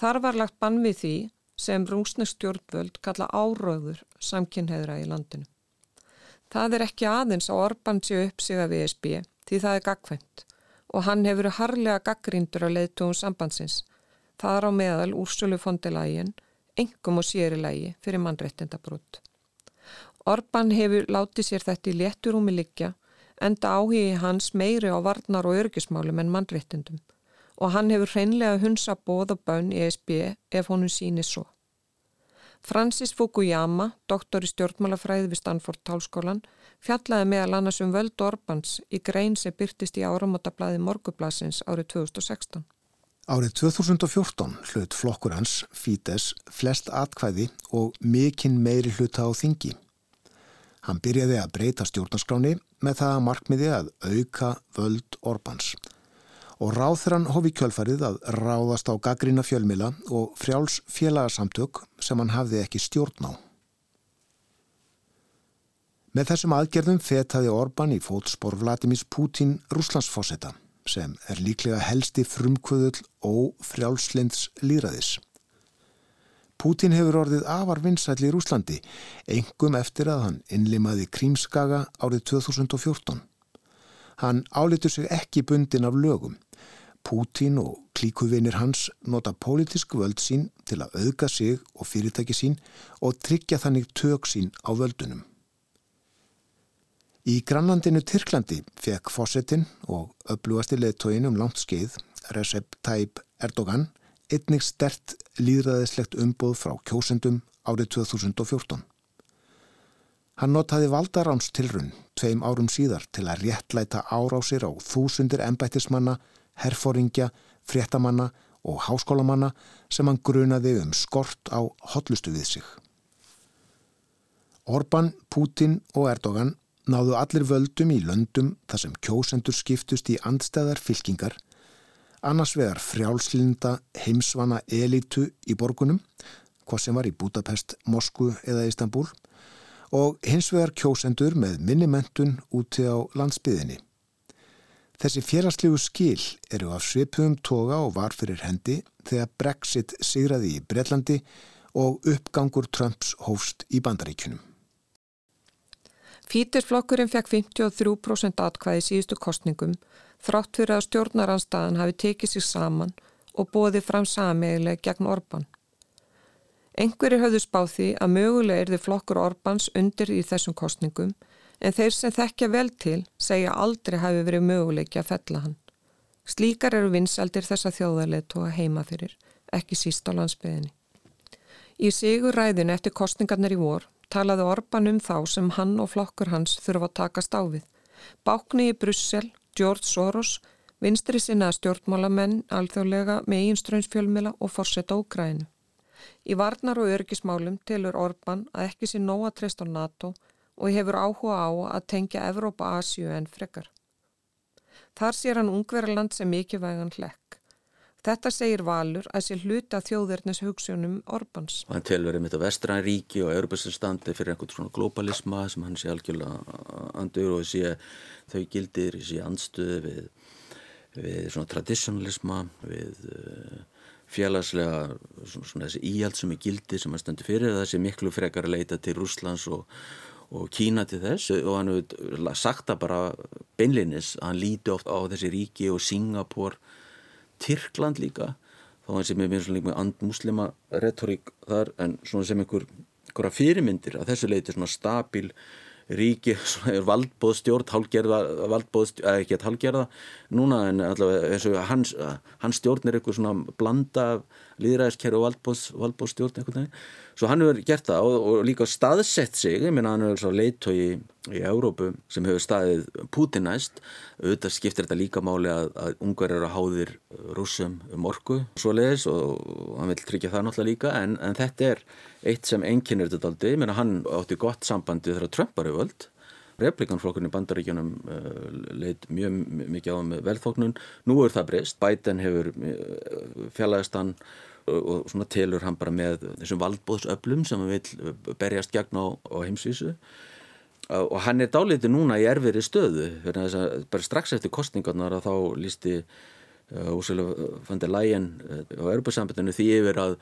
Þar 0.00 0.20
var 0.24 0.38
lagt 0.38 0.56
bann 0.58 0.80
við 0.82 0.96
því 1.02 1.14
sem 1.58 1.84
rúsnesk 1.86 2.38
stjórnvöld 2.38 3.00
kalla 3.02 3.28
áröður 3.34 4.00
samkynheðra 4.22 5.00
í 5.02 5.06
landinu. 5.10 5.44
Það 6.52 6.74
er 6.76 6.84
ekki 6.86 7.08
aðeins 7.08 7.50
að 7.52 7.62
Orban 7.64 8.00
sé 8.04 8.22
upp 8.26 8.40
sig 8.40 8.60
að 8.60 8.74
VSB 8.74 9.10
því 9.48 9.60
það 9.64 9.78
er 9.78 9.86
gagkvæmt 9.88 10.44
og 10.96 11.04
hann 11.04 11.24
hefur 11.28 11.50
harlega 11.58 12.04
gaggríndur 12.04 12.64
að 12.64 12.76
leiðtugum 12.76 13.16
sambandsins. 13.16 13.82
Það 14.40 14.56
er 14.56 14.66
á 14.68 14.72
meðal 14.72 15.10
úrsölu 15.12 15.58
fondilægin, 15.60 16.32
engum 16.80 17.20
og 17.20 17.26
sérilægi 17.28 17.90
fyrir 18.00 18.22
mannrettindabrótt. 18.24 19.20
Orban 20.24 20.72
hefur 20.72 21.04
látið 21.12 21.50
sér 21.50 21.66
þetta 21.68 21.92
í 21.92 21.98
létturúmi 22.00 22.54
liggja 22.56 22.94
enda 23.40 23.76
áhigi 23.78 24.16
hans 24.22 24.50
meiri 24.54 24.90
á 24.90 24.98
varnar 25.04 25.46
og 25.46 25.60
örgismálum 25.62 26.18
en 26.22 26.32
mannréttindum 26.32 26.98
og 27.58 27.72
hann 27.74 27.90
hefur 27.90 28.12
hreinlega 28.14 28.58
hunsa 28.62 28.94
bóð 28.94 29.34
og 29.34 29.40
bönn 29.46 29.72
í 29.74 29.80
ESB 29.86 30.10
ef 30.54 30.68
honum 30.70 30.90
síni 30.92 31.24
svo. 31.26 31.44
Francis 32.64 33.14
Fukuyama, 33.16 33.92
doktor 34.10 34.44
í 34.44 34.50
stjórnmálafræði 34.50 35.30
við 35.30 35.40
Stanford 35.40 35.80
Tálskólan, 35.86 36.42
fjallaði 36.84 37.28
meðal 37.30 37.58
annars 37.58 37.80
um 37.84 37.92
völd 37.94 38.18
Orbans 38.20 38.78
í 38.90 39.00
grein 39.04 39.36
sem 39.36 39.54
byrtist 39.56 39.98
í 39.98 40.04
áramótablaði 40.04 40.80
Morgublasins 40.82 41.62
árið 41.66 41.92
2016. 41.94 42.64
Árið 43.28 43.52
2014 43.60 44.56
hlut 44.70 44.96
flokkur 44.96 45.34
hans, 45.36 45.64
Fídes, 45.72 46.32
flest 46.50 46.88
atkvæði 46.88 47.50
og 47.76 47.96
mikinn 48.00 48.56
meiri 48.64 48.92
hluta 48.96 49.28
á 49.28 49.30
þingi. 49.36 49.74
Hann 50.88 51.02
byrjaði 51.04 51.36
að 51.42 51.52
breyta 51.52 51.84
stjórnarskráni 51.84 52.56
með 52.80 53.00
það 53.02 53.14
að 53.14 53.24
markmiði 53.26 53.70
að 53.74 53.92
auka 54.08 54.54
völd 54.78 55.18
Orbáns 55.20 55.74
og 56.58 56.72
ráþrann 56.74 57.28
hofi 57.34 57.52
kjölfarið 57.54 58.04
að 58.08 58.16
ráðast 58.38 58.90
á 58.90 58.94
gaggrína 58.98 59.44
fjölmila 59.46 59.92
og 60.10 60.32
frjáls 60.38 60.80
félagasamtök 60.90 61.84
sem 62.02 62.18
hann 62.18 62.34
hafði 62.34 62.62
ekki 62.64 62.82
stjórn 62.82 63.30
á. 63.30 63.32
Með 66.16 66.32
þessum 66.32 66.54
aðgerðum 66.56 66.98
fetaði 67.04 67.52
Orbán 67.52 67.92
í 67.94 68.00
fótspor 68.02 68.56
Vladimís 68.58 69.04
Putin 69.06 69.58
Rúslandsfosseta 69.70 70.54
sem 70.88 71.14
er 71.28 71.40
líklega 71.44 71.78
helsti 71.84 72.24
frumkvöðull 72.26 73.04
og 73.28 73.54
frjálslinds 73.62 74.48
líraðis. 74.64 75.18
Pútin 76.58 76.96
hefur 76.96 77.20
orðið 77.20 77.44
afar 77.46 77.78
vinsætli 77.84 78.32
í 78.32 78.32
Rúslandi, 78.34 78.80
engum 79.30 79.76
eftir 79.78 80.08
að 80.10 80.24
hann 80.24 80.38
innlimaði 80.50 81.06
krímskaga 81.06 81.84
árið 82.02 82.24
2014. 82.32 83.20
Hann 84.18 84.42
álitur 84.50 84.90
sig 84.90 85.06
ekki 85.14 85.44
bundin 85.46 85.86
af 85.86 85.94
lögum. 85.94 86.34
Pútin 87.08 87.56
og 87.56 87.78
klíkuvinir 87.96 88.58
hans 88.60 88.90
nota 89.08 89.32
pólitísk 89.32 89.94
völd 89.96 90.20
sín 90.20 90.50
til 90.68 90.82
að 90.84 90.98
auðga 91.00 91.28
sig 91.32 91.56
og 91.74 91.88
fyrirtæki 91.88 92.36
sín 92.36 92.58
og 93.00 93.16
tryggja 93.24 93.56
þannig 93.62 93.88
tök 93.96 94.28
sín 94.28 94.50
á 94.60 94.76
völdunum. 94.76 95.22
Í 97.24 97.40
grannlandinu 97.48 98.02
Tyrklandi 98.04 98.60
fekk 98.76 99.10
fósettin 99.12 99.64
og 99.88 100.12
öflugasti 100.32 100.76
leðtóin 100.76 101.26
um 101.28 101.36
langt 101.40 101.60
skeið, 101.60 101.96
Recep 102.36 102.76
Tayyip 102.84 103.20
Erdogan, 103.40 103.88
einnig 104.28 104.64
stert 104.64 105.16
líðræðislegt 105.40 106.16
umboð 106.20 106.54
frá 106.60 106.76
kjósendum 106.88 107.40
árið 107.68 107.94
2014. 107.96 108.84
Hann 110.38 110.52
notaði 110.54 110.88
valdaráns 110.92 111.48
tilrunn 111.56 111.94
tveim 112.20 112.44
árum 112.46 112.68
síðar 112.70 113.04
til 113.12 113.24
að 113.26 113.46
réttlæta 113.46 114.04
árásir 114.12 114.62
á 114.64 114.70
þúsundir 114.76 115.42
embættismanna, 115.42 116.18
herfóringja, 116.62 117.30
fréttamanna 117.68 118.30
og 118.68 118.82
háskólamanna 118.86 119.52
sem 119.90 120.08
hann 120.08 120.20
grunaði 120.24 120.76
um 120.82 120.92
skort 120.92 121.50
á 121.54 121.64
hotlustu 121.94 122.32
við 122.34 122.46
sig. 122.52 122.64
Orban, 124.68 125.14
Putin 125.32 125.80
og 125.94 126.10
Erdogan 126.10 126.54
náðu 126.88 127.16
allir 127.16 127.44
völdum 127.48 127.92
í 127.92 128.02
löndum 128.04 128.56
þar 128.68 128.84
sem 128.84 128.96
kjósendur 129.04 129.56
skiptust 129.56 130.10
í 130.12 130.18
andstæðar 130.28 130.80
fylkingar 130.80 131.36
annars 132.22 132.56
vegar 132.56 132.80
frjálslinda 132.82 133.78
heimsvana 134.04 134.60
elitu 134.66 135.28
í 135.46 135.56
borgunum, 135.58 136.00
hvað 136.66 136.82
sem 136.82 136.98
var 136.98 137.08
í 137.08 137.14
Budapest, 137.14 137.76
Moskvu 137.86 138.32
eða 138.44 138.66
Istanbul 138.68 139.06
og 139.94 140.18
hins 140.26 140.50
vegar 140.52 140.74
kjósendur 140.76 141.36
með 141.38 141.60
minnimentun 141.64 142.38
úti 142.52 142.84
á 142.84 142.98
landsbyðinni. 143.16 143.78
Þessi 144.98 145.22
félagslegu 145.22 145.78
skil 145.78 146.22
eru 146.50 146.72
af 146.74 146.82
svipum 146.82 147.36
toga 147.46 147.76
og 147.84 147.94
var 147.94 148.16
fyrir 148.18 148.40
hendi 148.42 148.80
þegar 149.06 149.30
Brexit 149.38 149.94
sigraði 150.02 150.56
í 150.56 150.62
Breitlandi 150.66 151.20
og 151.78 152.02
uppgangur 152.02 152.66
Trumps 152.66 153.12
hófst 153.22 153.62
í 153.70 153.78
bandaríkunum. 153.78 154.40
Fítisflokkurinn 156.28 157.08
fekk 157.08 157.30
53% 157.30 158.42
atkvæði 158.44 158.82
síðustu 158.84 159.16
kostningum 159.22 159.76
þrátt 160.24 160.58
fyrir 160.58 160.74
að 160.76 160.88
stjórnaranstaðan 160.88 161.78
hafi 161.80 161.94
tekið 162.04 162.34
sér 162.34 162.46
saman 162.48 162.92
og 163.38 163.52
bóði 163.54 163.80
fram 163.84 164.04
sameiglega 164.08 164.82
gegn 164.82 165.08
Orban. 165.08 165.46
Engveri 166.78 167.22
höfðu 167.22 167.40
spáð 167.42 167.70
því 167.76 167.88
að 168.02 168.12
mögulega 168.16 168.64
er 168.64 168.72
þið 168.74 168.84
flokkur 168.84 169.22
Orbans 169.22 169.70
undir 169.78 170.10
í 170.14 170.20
þessum 170.26 170.58
kostningum 170.58 171.14
en 171.60 171.74
þeir 171.74 171.94
sem 171.94 172.14
þekkja 172.14 172.48
vel 172.52 172.68
til 172.70 173.00
segja 173.18 173.54
aldrei 173.54 173.98
hafi 173.98 174.24
verið 174.26 174.46
möguleiki 174.50 175.00
að 175.00 175.10
fella 175.12 175.44
hann. 175.44 175.56
Slíkar 176.28 176.74
eru 176.76 176.90
vinsaldir 176.92 177.46
þessa 177.46 177.72
þjóðarleitóa 177.72 178.50
heima 178.52 178.84
fyrir, 178.84 179.14
ekki 179.52 179.78
síst 179.78 180.08
á 180.08 180.12
landsbyðinni. 180.12 180.72
Í 181.78 181.90
sigur 181.94 182.36
ræðin 182.36 182.74
eftir 182.74 182.92
kostningarnir 182.92 183.54
í 183.54 183.60
vor 183.60 183.86
talaði 184.12 184.44
Orban 184.50 184.88
um 184.90 185.00
þá 185.00 185.16
sem 185.28 185.50
hann 185.56 185.76
og 185.82 185.92
flokkur 185.92 186.32
hans 186.32 186.56
þurfa 186.64 186.88
að 186.88 186.96
takast 187.00 187.34
á 187.36 187.42
við. 187.44 187.64
Bákni 188.24 188.70
í 188.70 188.76
Brussel, 188.76 189.28
George 189.56 189.84
Soros, 189.84 190.38
vinstri 190.80 191.20
sinna 191.20 191.50
stjórnmálamenn 191.52 192.42
alþjóðlega 192.54 193.20
með 193.26 193.44
einströmsfjölmila 193.50 194.34
og 194.38 194.52
forsetta 194.54 194.96
Ógrænu. 194.96 195.46
Í 196.24 196.34
varnar 196.38 196.78
og 196.78 196.90
örgismálum 196.94 197.58
tilur 197.66 197.96
Orban 197.98 198.46
að 198.54 198.70
ekki 198.70 198.86
sé 198.86 199.00
nóga 199.02 199.32
treyst 199.34 199.62
á 199.62 199.66
NATO 199.66 200.12
og 200.12 200.18
hefur 200.66 200.98
áhuga 200.98 201.38
á 201.38 201.48
að 201.78 201.86
tengja 201.94 202.26
Evrópa-Asju 202.32 203.10
en 203.14 203.30
frekar. 203.30 203.70
Þar 204.98 205.14
sér 205.14 205.38
hann 205.38 205.52
ungverðarland 205.52 206.14
sem 206.16 206.30
mikilvægan 206.30 206.90
hlekk. 206.96 207.38
Þetta 208.08 208.30
segir 208.32 208.62
Valur 208.64 209.06
að 209.12 209.24
sé 209.26 209.36
hluta 209.42 209.80
þjóðverðnes 209.84 210.40
hugsunum 210.46 211.00
Orbáns. 211.12 211.64
Hann 211.68 211.84
telur 211.86 212.16
einmitt 212.16 212.36
á 212.38 212.40
vestræn 212.40 212.84
ríki 212.86 213.24
og 213.26 213.32
Europastandi 213.34 214.14
fyrir 214.14 214.32
einhvern 214.32 214.54
svona 214.54 214.74
globalisma 214.74 215.42
sem 215.50 215.66
hann 215.66 215.76
sé 215.76 215.90
algjörlega 215.90 216.38
andur 216.98 217.40
og 217.40 217.48
sé 217.48 217.74
þau 218.30 218.44
gildir, 218.54 219.00
sé 219.02 219.18
andstuði 219.24 219.80
við, 219.84 220.04
við 220.94 221.28
svona 221.34 221.50
traditionalisma, 221.50 222.44
við 222.70 223.02
uh, 223.10 223.58
félagslega 224.08 224.80
svona, 225.26 225.50
svona 225.50 225.66
þessi 225.66 225.82
íhjálpsum 225.90 226.32
í 226.32 226.40
gildi 226.46 226.80
sem 226.80 226.94
hann 226.94 227.02
stendur 227.02 227.28
fyrir 227.28 227.58
þessi 227.58 227.82
miklu 227.82 228.14
frekar 228.14 228.46
að 228.48 228.54
leita 228.56 228.78
til 228.80 228.94
Rúslands 228.96 229.48
og 229.52 229.66
og 230.28 230.50
Kína 230.52 230.84
til 230.88 231.00
þess 231.02 231.30
og 231.38 231.54
hann 231.56 231.70
hefur 231.72 232.34
sagt 232.36 232.66
það 232.68 232.80
bara 232.82 232.98
beinlinis 233.60 234.16
að 234.18 234.26
hann 234.26 234.42
líti 234.42 234.74
oft 234.74 234.90
á 234.90 234.98
þessi 235.08 235.30
ríki 235.32 235.70
og 235.72 235.80
Singapur 235.80 236.58
Tyrkland 237.40 238.00
líka 238.02 238.34
þá 238.84 238.92
hann 238.96 239.08
sem 239.08 239.22
er 239.24 239.30
mér 239.32 239.44
svona 239.44 239.58
líka 239.58 239.70
með 239.70 239.80
andmuslima 239.84 240.50
retorík 240.84 241.32
þar 241.46 241.72
en 241.80 241.96
svona 242.04 242.28
sem 242.28 242.44
einhver, 242.44 242.68
einhverja 243.08 243.36
fyrirmyndir 243.38 243.96
að 244.00 244.12
þessu 244.12 244.30
leiti 244.32 244.56
svona 244.56 244.68
stabil 244.68 245.32
ríki, 245.88 246.34
svona 246.52 246.76
er 246.76 246.84
valdbóðstjórn 246.88 247.72
hálgerða, 247.72 248.20
valdbóðstjórn, 248.52 249.08
eða 249.08 249.24
ekki 249.24 249.38
að 249.38 249.46
hálgerða 249.48 249.86
núna 250.36 250.60
en 250.68 250.84
allavega 250.84 251.32
eins 251.32 251.48
og 251.48 251.56
hans, 251.70 251.94
hans 252.44 252.60
stjórn 252.60 252.90
er 252.90 252.98
eitthvað 252.98 253.20
svona 253.20 253.54
blanda 253.60 254.08
líðræðiskerfi 254.62 255.18
og 255.18 255.26
valdbóðstjórn 255.82 256.40
eitthvað 256.40 256.58
þannig 256.58 256.82
Svo 257.18 257.26
hann 257.26 257.42
hefur 257.42 257.58
gert 257.66 257.88
það 257.88 258.06
og, 258.06 258.16
og 258.30 258.44
líka 258.46 258.66
staðsett 258.68 259.38
sig, 259.38 259.56
ég 259.64 259.72
minna 259.74 259.96
hann 259.96 260.04
hefur 260.06 260.34
leitt 260.38 260.68
í, 260.70 260.84
í 261.34 261.40
Európu 261.50 261.88
sem 262.12 262.26
hefur 262.28 262.44
staðið 262.44 262.84
Putinæst, 263.14 263.80
auðvitað 264.22 264.54
skiptir 264.54 264.86
þetta 264.86 264.98
líka 265.00 265.22
máli 265.26 265.50
að, 265.50 265.72
að 265.82 265.96
ungar 266.06 266.34
eru 266.36 266.46
að 266.46 266.54
háðir 266.54 266.92
rúsum 267.34 267.80
um 267.96 268.06
orku 268.06 268.38
svo 268.60 268.76
leiðis 268.76 269.08
og, 269.10 269.34
og 269.34 269.72
hann 269.80 269.90
vil 269.90 269.98
tryggja 270.04 270.30
það 270.36 270.46
náttúrulega 270.46 270.70
líka. 270.70 270.94
En, 270.94 271.18
en 271.18 271.34
þetta 271.38 271.72
er 271.72 271.82
eitt 272.30 272.46
sem 272.46 272.66
enginnir 272.70 273.10
þetta 273.10 273.32
aldrei, 273.32 273.50
ég 273.56 273.64
minna 273.64 273.74
hann 273.80 273.98
átti 274.14 274.38
gott 274.38 274.68
sambandi 274.68 275.10
þegar 275.10 275.34
Trump 275.34 275.58
var 275.58 275.72
auðvöld 275.72 276.10
Republikanflokkurinn 276.58 277.30
í 277.30 277.34
bandaríkjunum 277.34 277.90
uh, 278.10 278.46
leitt 278.74 279.06
mjög 279.14 279.34
mikið 279.74 279.94
á 279.94 279.98
með 280.12 280.22
velþóknun, 280.26 280.74
nú 281.06 281.18
er 281.22 281.34
það 281.34 281.50
breyst, 281.52 281.78
Biden 281.82 282.22
hefur 282.22 282.50
uh, 282.50 283.44
fjallaðist 283.54 283.98
hann 283.98 284.16
og 284.68 285.10
svona 285.10 285.26
telur 285.30 285.64
hann 285.64 285.78
bara 285.78 285.94
með 285.94 286.26
þessum 286.40 286.60
valdbóðsöflum 286.62 287.44
sem 287.48 287.62
hann 287.62 287.72
vil 287.72 288.34
berjast 288.40 288.74
gegn 288.74 289.00
á, 289.00 289.06
á 289.16 289.36
heimsvísu. 289.44 289.94
Og 290.88 291.18
hann 291.26 291.44
er 291.44 291.50
dálítið 291.52 291.92
núna 291.92 292.16
í 292.20 292.26
erfiðri 292.28 292.62
stöðu 292.64 293.08
bara 293.26 294.04
strax 294.04 294.32
eftir 294.36 294.52
kostningarnar 294.54 295.18
að 295.18 295.26
þá 295.28 295.34
lísti 295.60 295.98
Úrsula 296.68 297.24
van 297.64 297.80
der 297.80 297.88
Leyen 297.88 298.26
uh, 298.44 298.60
á 298.76 298.92
Europasambandinu 298.92 299.54
því 299.56 299.68
yfir 299.78 300.00
að, 300.02 300.16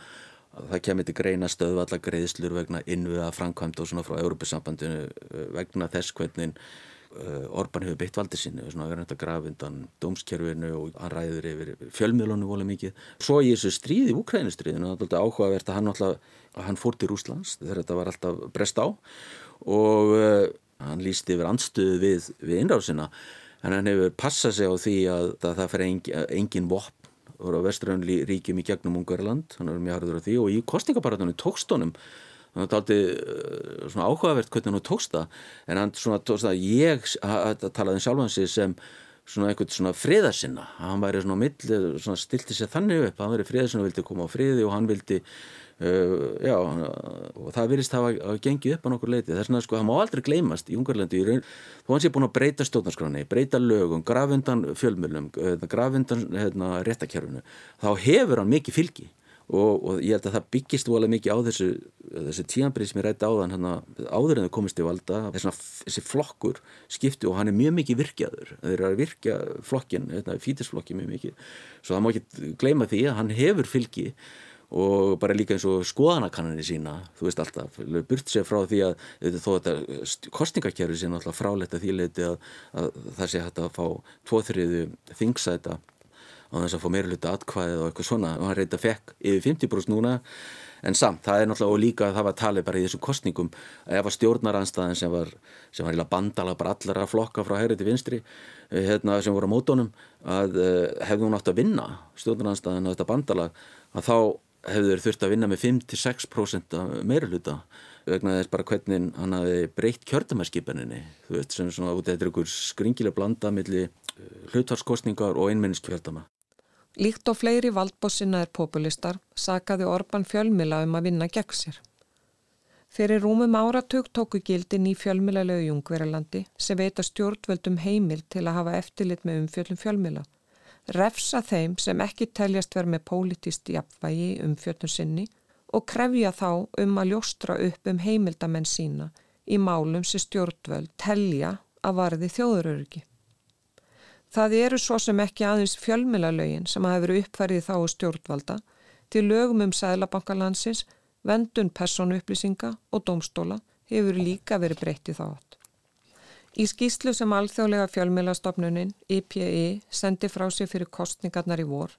að 0.54 0.68
það 0.72 0.82
kemur 0.88 1.06
til 1.08 1.14
greina 1.18 1.48
stöðu 1.50 1.80
allar 1.82 2.02
greiðslur 2.04 2.54
vegna 2.54 2.82
innviða 2.86 3.32
framkvæmt 3.34 3.82
og 3.82 3.88
svona 3.90 4.04
frá 4.06 4.20
Europasambandinu 4.20 5.08
vegna 5.56 5.88
þess 5.90 6.14
hvernig 6.14 6.54
Eh, 6.54 6.95
Orban 7.56 7.86
hefur 7.86 7.98
beitt 8.00 8.18
valdið 8.18 8.40
sinni 8.40 8.64
og 8.64 8.72
svona 8.72 8.88
verður 8.90 9.06
þetta 9.06 9.18
graf 9.20 9.46
undan 9.48 9.78
dómskerfinu 10.02 10.72
og 10.76 10.98
hann 11.00 11.12
ræður 11.12 11.48
yfir 11.52 11.70
fjölmiðlunum 11.96 12.50
volið 12.50 12.70
mikið. 12.72 13.00
Svo 13.22 13.38
í 13.40 13.54
þessu 13.54 13.72
stríði, 13.76 14.16
Úkrænustriðinu, 14.18 14.90
það 14.90 14.96
er 14.96 15.06
alltaf 15.06 15.24
áhugavert 15.24 15.70
að 15.70 15.78
hann, 15.78 15.90
alltaf, 15.92 16.36
hann 16.66 16.80
fór 16.80 16.98
til 17.00 17.10
Rúslands 17.12 17.56
þegar 17.62 17.82
þetta 17.82 17.98
var 18.00 18.12
alltaf 18.12 18.44
brest 18.54 18.82
á. 18.82 18.86
Og 19.64 20.14
uh, 20.18 20.44
hann 20.84 21.04
lísti 21.04 21.36
yfir 21.36 21.48
anstuðu 21.48 21.96
við, 22.02 22.30
við 22.44 22.62
innráðsina 22.64 23.08
en 23.64 23.74
hann 23.78 23.90
hefur 23.90 24.12
passað 24.20 24.58
sig 24.58 24.68
á 24.68 24.74
því 24.76 24.96
að, 25.10 25.32
að 25.40 25.58
það 25.62 25.72
fer 25.72 25.86
engin, 25.86 26.28
engin 26.42 26.70
vopn 26.70 27.12
og 27.36 27.64
veströðunli 27.66 28.22
ríkjum 28.28 28.60
í 28.62 28.64
gegnum 28.64 29.00
Ungarland, 29.00 29.56
hann 29.58 29.68
er 29.68 29.80
mjög 29.82 29.98
harður 29.98 30.20
á 30.20 30.24
því. 30.24 30.36
Og 30.40 30.52
í 30.54 30.62
kostningaparatunum 30.68 31.36
tókstónum 31.36 31.92
það 32.56 32.66
er 32.66 32.78
aldrei 32.80 33.90
svona 33.92 34.06
áhugavert 34.10 34.52
hvernig 34.52 34.78
hann 34.78 34.86
tókst 34.90 35.16
það. 35.16 35.40
En 35.66 35.82
hann 35.82 35.92
svona 35.96 36.20
tókst 36.22 36.48
það 36.48 36.62
ég 36.64 37.10
talaði 37.66 38.00
um 38.00 38.06
sjálfansi 38.06 38.46
sem 38.50 38.78
svona 39.26 39.50
eitthvað 39.50 39.76
svona 39.76 39.94
friðarsinna. 39.96 40.64
Hann 40.80 41.02
væri 41.02 41.22
svona 41.24 41.38
mill, 41.40 41.54
svona 42.00 42.18
stilti 42.20 42.56
sér 42.56 42.72
þannig 42.72 43.10
upp. 43.10 43.22
Hann 43.22 43.34
væri 43.34 43.48
friðarsinna 43.48 43.84
og 43.84 43.90
vildi 43.90 44.06
koma 44.06 44.26
á 44.26 44.30
friði 44.30 44.66
og 44.66 44.74
hann 44.74 44.90
vildi 44.90 45.22
uh, 45.80 46.36
já 46.44 46.56
og 46.56 47.50
það 47.54 47.72
virðist 47.72 47.96
hafa 47.96 48.12
að 48.30 48.40
gengi 48.44 48.72
upp 48.76 48.86
á 48.86 48.92
nokkur 48.92 49.12
leiti 49.12 49.34
þess 49.34 49.52
að 49.52 49.64
sko 49.66 49.78
það 49.78 49.88
má 49.88 49.94
aldrei 50.00 50.22
gleymast 50.24 50.70
í 50.72 50.78
Ungarlandi 50.78 51.22
þó 51.26 51.92
hann 51.92 52.04
sé 52.04 52.12
búin 52.12 52.28
að 52.28 52.34
breyta 52.38 52.66
stjórnarskráni 52.66 53.26
breyta 53.28 53.60
lögum, 53.60 54.04
grafundan 54.06 54.64
fjölmjölum 54.78 55.30
grafundan 55.68 56.26
hérna, 56.32 56.80
réttakjörfunu 56.86 57.44
þá 57.82 57.90
hefur 58.06 58.42
hann 58.42 58.52
mikið 58.54 58.78
fylgi 58.78 59.10
og, 59.46 59.74
og 59.78 60.00
ég 60.02 60.16
held 60.16 60.26
að 60.26 60.36
það 60.36 60.48
byggist 60.56 60.88
volið 60.90 61.12
mikið 61.12 61.36
á 61.36 61.38
þessu, 61.46 61.68
þessu 62.14 62.44
tíanbrið 62.50 62.90
sem 62.90 63.00
ég 63.00 63.06
rætti 63.06 63.28
áðan 63.28 63.54
hana, 63.54 63.74
áður 64.10 64.40
en 64.40 64.48
þau 64.48 64.54
komist 64.56 64.82
í 64.82 64.86
valda 64.86 65.20
þessi, 65.36 65.52
þessi 65.84 66.02
flokkur 66.06 66.58
skipti 66.90 67.30
og 67.30 67.38
hann 67.38 67.52
er 67.52 67.56
mjög 67.56 67.76
mikið 67.78 68.00
virkjaður. 68.02 68.56
Þeir 68.64 68.74
eru 68.74 68.88
að 68.88 68.98
virkja 69.02 69.38
flokkin, 69.66 70.10
hérna, 70.16 70.36
fítisflokkin 70.42 70.98
mjög 70.98 71.14
mikið. 71.14 71.46
Svo 71.78 71.94
það 71.94 72.02
má 72.02 72.10
ekki 72.12 72.52
gleyma 72.58 72.90
því 72.90 73.06
að 73.06 73.18
hann 73.20 73.32
hefur 73.38 73.70
fylgi 73.70 74.10
og 74.74 75.18
bara 75.22 75.34
líka 75.36 75.54
eins 75.54 75.64
og 75.68 75.84
skoðanakannanir 75.86 76.66
sína 76.66 76.96
þú 77.18 77.28
veist 77.28 77.38
alltaf, 77.38 77.76
burt 78.08 78.30
sér 78.30 78.46
frá 78.46 78.64
því 78.66 78.80
að 78.88 79.36
þó 79.38 79.50
að 79.60 79.68
kostningakerfi 80.34 80.98
sé 80.98 81.10
náttúrulega 81.10 81.38
frálegt 81.38 81.76
að 81.76 81.84
því 81.84 81.94
leiti 81.94 82.24
að, 82.26 82.40
að 82.74 82.88
það 83.20 83.30
sé 83.30 83.42
hægt 83.44 83.60
að 83.62 83.70
fá 83.76 83.86
tvoþriðu 84.26 84.80
þingsæta 85.20 85.78
á 86.52 86.54
þess 86.62 86.76
að 86.76 86.84
fá 86.84 86.88
meira 86.92 87.10
hluti 87.10 87.30
atkvæðið 87.30 87.82
og 87.82 87.90
eitthvað 87.90 88.08
svona 88.10 88.36
og 88.38 88.46
hann 88.48 88.56
reynda 88.58 88.80
fekk 88.80 89.16
yfir 89.20 89.44
50% 89.46 89.92
núna. 89.92 90.16
En 90.86 90.94
samt, 90.94 91.22
það 91.24 91.42
er 91.42 91.48
náttúrulega 91.50 91.74
og 91.74 91.80
líka 91.82 92.10
það 92.14 92.26
var 92.28 92.34
talið 92.38 92.66
bara 92.66 92.78
í 92.78 92.84
þessum 92.84 93.02
kostningum 93.02 93.48
ef 93.50 94.06
að 94.06 94.14
stjórnaranstæðin 94.18 94.98
sem 95.00 95.10
var 95.10 95.32
sem 95.74 95.88
var 95.88 96.10
bandala 96.10 96.54
bara 96.58 96.76
allara 96.76 97.06
flokka 97.10 97.44
frá 97.46 97.56
hægri 97.58 97.78
til 97.80 97.88
vinstri 97.88 98.20
eh, 98.20 98.84
hérna, 98.86 99.18
sem 99.24 99.34
voru 99.34 99.48
á 99.50 99.54
mótónum 99.54 99.88
að 100.22 100.58
uh, 100.60 100.84
hefðu 101.08 101.26
hún 101.26 101.38
átt 101.38 101.50
að 101.50 101.58
vinna 101.62 101.86
stjórnaranstæðin 102.20 102.86
á 102.86 102.92
þetta 102.92 103.08
bandala 103.08 103.48
að 103.96 104.06
þá 104.06 104.16
hefðu 104.66 104.92
þeir 104.92 105.04
þurft 105.04 105.26
að 105.26 105.32
vinna 105.34 105.50
með 105.50 105.62
5-6% 105.64 106.78
meira 107.06 107.30
hluta 107.30 107.58
vegna 108.06 108.36
þess 108.38 108.52
bara 108.52 108.66
hvernig 108.66 109.10
hann 109.18 109.34
hafi 109.34 109.58
breytt 109.78 110.06
kjördamærskipaninni 110.06 111.02
þú 111.26 111.36
veist 111.38 111.56
sem 111.56 111.70
svona, 111.74 111.96
þetta 111.98 112.26
er 112.26 112.30
einhver 112.30 112.50
skringileg 112.50 113.14
blanda 113.16 113.52
millir 113.54 113.88
eh, 113.88 114.32
hlutvarskostningar 114.52 115.38
og 115.38 115.50
einmenniskjördama 115.50 116.26
Líkt 116.96 117.28
og 117.28 117.36
fleiri 117.36 117.68
valdbóssina 117.76 118.38
er 118.40 118.48
populistar, 118.56 119.18
sakaði 119.36 119.84
Orban 119.84 120.24
fjölmila 120.24 120.78
um 120.86 120.94
að 120.96 121.10
vinna 121.10 121.26
gegn 121.28 121.56
sér. 121.58 121.80
Fyrir 122.88 123.20
rúmum 123.20 123.56
áratug 123.58 124.06
tóku 124.16 124.40
gildin 124.40 124.86
í 124.88 124.94
fjölmilalegu 124.96 125.66
Jungverðarlandi 125.66 126.46
sem 126.56 126.78
veita 126.78 127.04
stjórnvöldum 127.04 127.76
heimil 127.82 128.22
til 128.32 128.46
að 128.46 128.56
hafa 128.60 128.76
eftirlit 128.78 129.26
með 129.28 129.42
umfjöllum 129.42 129.80
fjölmila. 129.82 130.22
Refsa 130.96 131.42
þeim 131.44 131.74
sem 131.82 132.00
ekki 132.00 132.30
teljast 132.40 132.78
verð 132.78 132.94
með 132.94 133.04
pólitist 133.10 133.68
jafnvægi 133.74 134.30
umfjöllum 134.46 134.92
sinni 134.94 135.26
og 135.76 135.84
krefja 135.92 136.30
þá 136.32 136.50
um 136.84 137.02
að 137.02 137.12
ljóstra 137.12 137.58
upp 137.66 137.90
um 137.92 138.00
heimildamenn 138.06 138.68
sína 138.70 139.10
í 139.44 139.58
málum 139.60 140.06
sem 140.06 140.22
stjórnvöld 140.24 140.94
telja 140.96 141.58
að 141.84 142.00
varði 142.00 142.32
þjóðuröryggi. 142.38 143.04
Það 144.36 144.54
eru 144.58 144.76
svo 144.76 144.98
sem 145.00 145.20
ekki 145.22 145.46
aðeins 145.48 145.78
fjölmilalögin 145.80 146.66
sem 146.68 146.84
hafa 146.84 147.06
verið 147.06 147.22
uppfærið 147.22 147.62
þá 147.64 147.76
stjórnvalda 147.88 148.56
til 149.08 149.22
lögum 149.30 149.62
um 149.64 149.72
sæðlabankalansins, 149.72 150.82
vendun 151.24 151.70
persónuupplýsinga 151.72 152.74
og 152.92 153.04
domstóla 153.08 153.56
hefur 153.88 154.18
líka 154.20 154.58
verið 154.60 154.82
breyttið 154.82 155.20
þátt. 155.22 155.56
Í 156.60 156.68
skýslu 156.68 157.14
sem 157.16 157.32
alþjóðlega 157.32 157.88
fjölmilastofnunin 157.94 158.92
IPI 159.08 159.46
e, 159.46 159.66
sendi 159.88 160.28
frá 160.28 160.50
sig 160.52 160.68
fyrir 160.68 160.92
kostningarnar 160.92 161.64
í 161.64 161.68
vor 161.72 161.96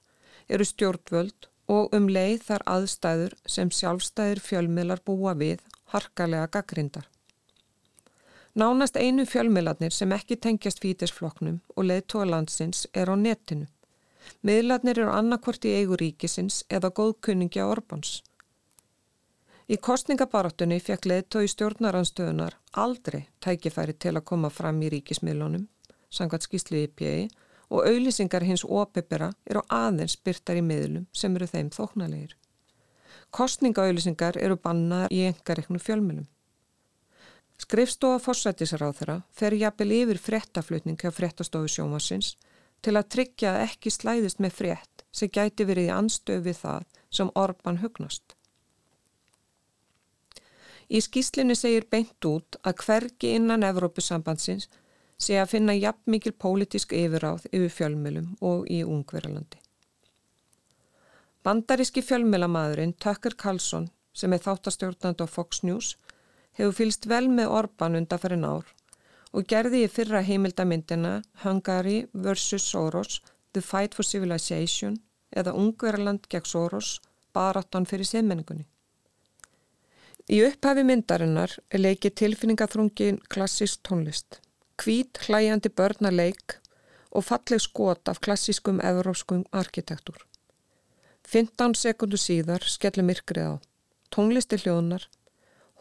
eru 0.48 0.66
stjórnvöld 0.66 1.50
og 1.74 1.94
um 1.96 2.06
leið 2.06 2.46
þar 2.46 2.68
aðstæður 2.76 3.34
sem 3.50 3.70
sjálfstæðir 3.74 4.40
fjölmilar 4.46 5.02
búa 5.04 5.34
við 5.34 5.66
harkalega 5.90 6.46
gaggrindar. 6.54 7.10
Nánast 8.58 8.96
einu 8.98 9.22
fjölmiðlarnir 9.22 9.94
sem 9.94 10.10
ekki 10.16 10.34
tengjast 10.42 10.80
fítisfloknum 10.82 11.60
og 11.76 11.84
leðtóa 11.86 12.24
landsins 12.26 12.88
er 12.90 13.06
á 13.06 13.14
netinu. 13.14 13.68
Miðlarnir 14.42 14.98
eru 14.98 15.12
annarkvort 15.14 15.66
í 15.68 15.74
eigu 15.78 15.94
ríkisins 16.00 16.64
eða 16.66 16.90
góðkunningi 16.96 17.62
á 17.62 17.70
Orbáns. 17.70 18.16
Í 19.70 19.76
kostningabaráttunni 19.78 20.80
fekk 20.82 21.06
leðtói 21.06 21.44
stjórnaranstöðunar 21.52 22.56
aldrei 22.82 23.28
tækifæri 23.44 23.94
til 23.94 24.16
að 24.16 24.26
koma 24.32 24.50
fram 24.50 24.80
í 24.82 24.90
ríkismiðlunum, 24.96 25.68
sangað 26.10 26.48
skýslu 26.48 26.80
IPA 26.88 27.12
og 27.68 27.86
auðlýsingar 27.86 28.46
hins 28.48 28.64
ópepera 28.64 29.28
eru 29.46 29.62
aðeins 29.68 30.16
byrtar 30.18 30.58
í 30.58 30.64
miðlum 30.66 31.04
sem 31.12 31.36
eru 31.38 31.46
þeim 31.46 31.70
þóknalegir. 31.78 32.34
Kostningaauðlýsingar 33.30 34.40
eru 34.42 34.58
bannaðar 34.58 35.14
í 35.14 35.22
engareiknu 35.30 35.78
fjölmjölum. 35.78 36.26
Skrifstofa 37.58 38.34
þeirra 38.34 39.22
fer 39.34 39.56
jafnvel 39.58 39.92
yfir 39.96 40.20
fréttaflutning 40.22 40.98
hjá 41.00 41.10
fréttastofu 41.10 41.68
sjómasins 41.68 42.36
til 42.82 42.94
að 42.94 43.08
tryggja 43.14 43.54
að 43.54 43.64
ekki 43.66 43.90
slæðist 43.90 44.38
með 44.38 44.52
frétt 44.60 45.04
sem 45.10 45.28
gæti 45.28 45.66
verið 45.66 45.90
í 45.90 45.94
anstöð 45.94 46.44
við 46.46 46.58
það 46.62 46.84
sem 47.10 47.30
Orban 47.34 47.80
hugnast. 47.82 48.36
Í 50.88 51.00
skýslinni 51.04 51.56
segir 51.58 51.84
beint 51.90 52.24
út 52.24 52.56
að 52.64 52.84
hvergi 52.84 53.34
innan 53.36 53.66
Evrópusambandsins 53.66 54.68
sé 55.18 55.36
að 55.36 55.50
finna 55.52 55.74
jafn 55.74 56.14
mikil 56.14 56.32
pólitísk 56.32 56.94
yfiráð 56.96 57.48
yfir 57.50 57.74
fjölmjölum 57.74 58.36
og 58.40 58.68
í 58.70 58.84
Ungverjalandi. 58.86 59.58
Bandaríski 61.44 62.04
fjölmjölamadurinn 62.06 62.94
Tucker 63.02 63.34
Carlson 63.34 63.90
sem 64.14 64.32
er 64.32 64.42
þáttastjórnand 64.46 65.20
á 65.20 65.26
Fox 65.26 65.62
News 65.66 65.96
hefur 66.58 66.74
fylst 66.74 67.06
vel 67.10 67.28
með 67.30 67.52
Orban 67.60 67.96
undanferðin 68.00 68.46
ár 68.48 68.74
og 69.32 69.46
gerði 69.48 69.84
í 69.84 69.90
fyrra 69.92 70.22
heimildamindina 70.24 71.18
Hungary 71.44 72.06
vs. 72.12 72.62
Soros 72.64 73.20
The 73.52 73.62
Fight 73.62 73.94
for 73.94 74.06
Civilization 74.06 74.98
eða 75.30 75.54
Ungverjaland 75.56 76.26
gegn 76.32 76.48
Soros 76.48 76.98
baráttan 77.36 77.86
fyrir 77.86 78.08
siðmenningunni. 78.08 78.66
Í 80.28 80.42
upphafi 80.44 80.84
myndarinnar 80.84 81.54
leikið 81.72 82.16
tilfinningaþrungin 82.20 83.20
klassísk 83.32 83.80
tónlist, 83.88 84.40
hvít 84.76 85.20
hlæjandi 85.24 85.70
börnarleik 85.72 86.58
og 87.16 87.24
falleg 87.24 87.62
skot 87.64 88.10
af 88.12 88.20
klassískum 88.20 88.82
evrópskum 88.84 89.46
arkitektúr. 89.56 90.20
15 91.28 91.74
sekundu 91.76 92.20
síðar 92.20 92.64
skellur 92.64 93.06
myrkrið 93.08 93.48
á. 93.48 93.54
Tónlisti 94.12 94.56
hljóðnar, 94.60 95.08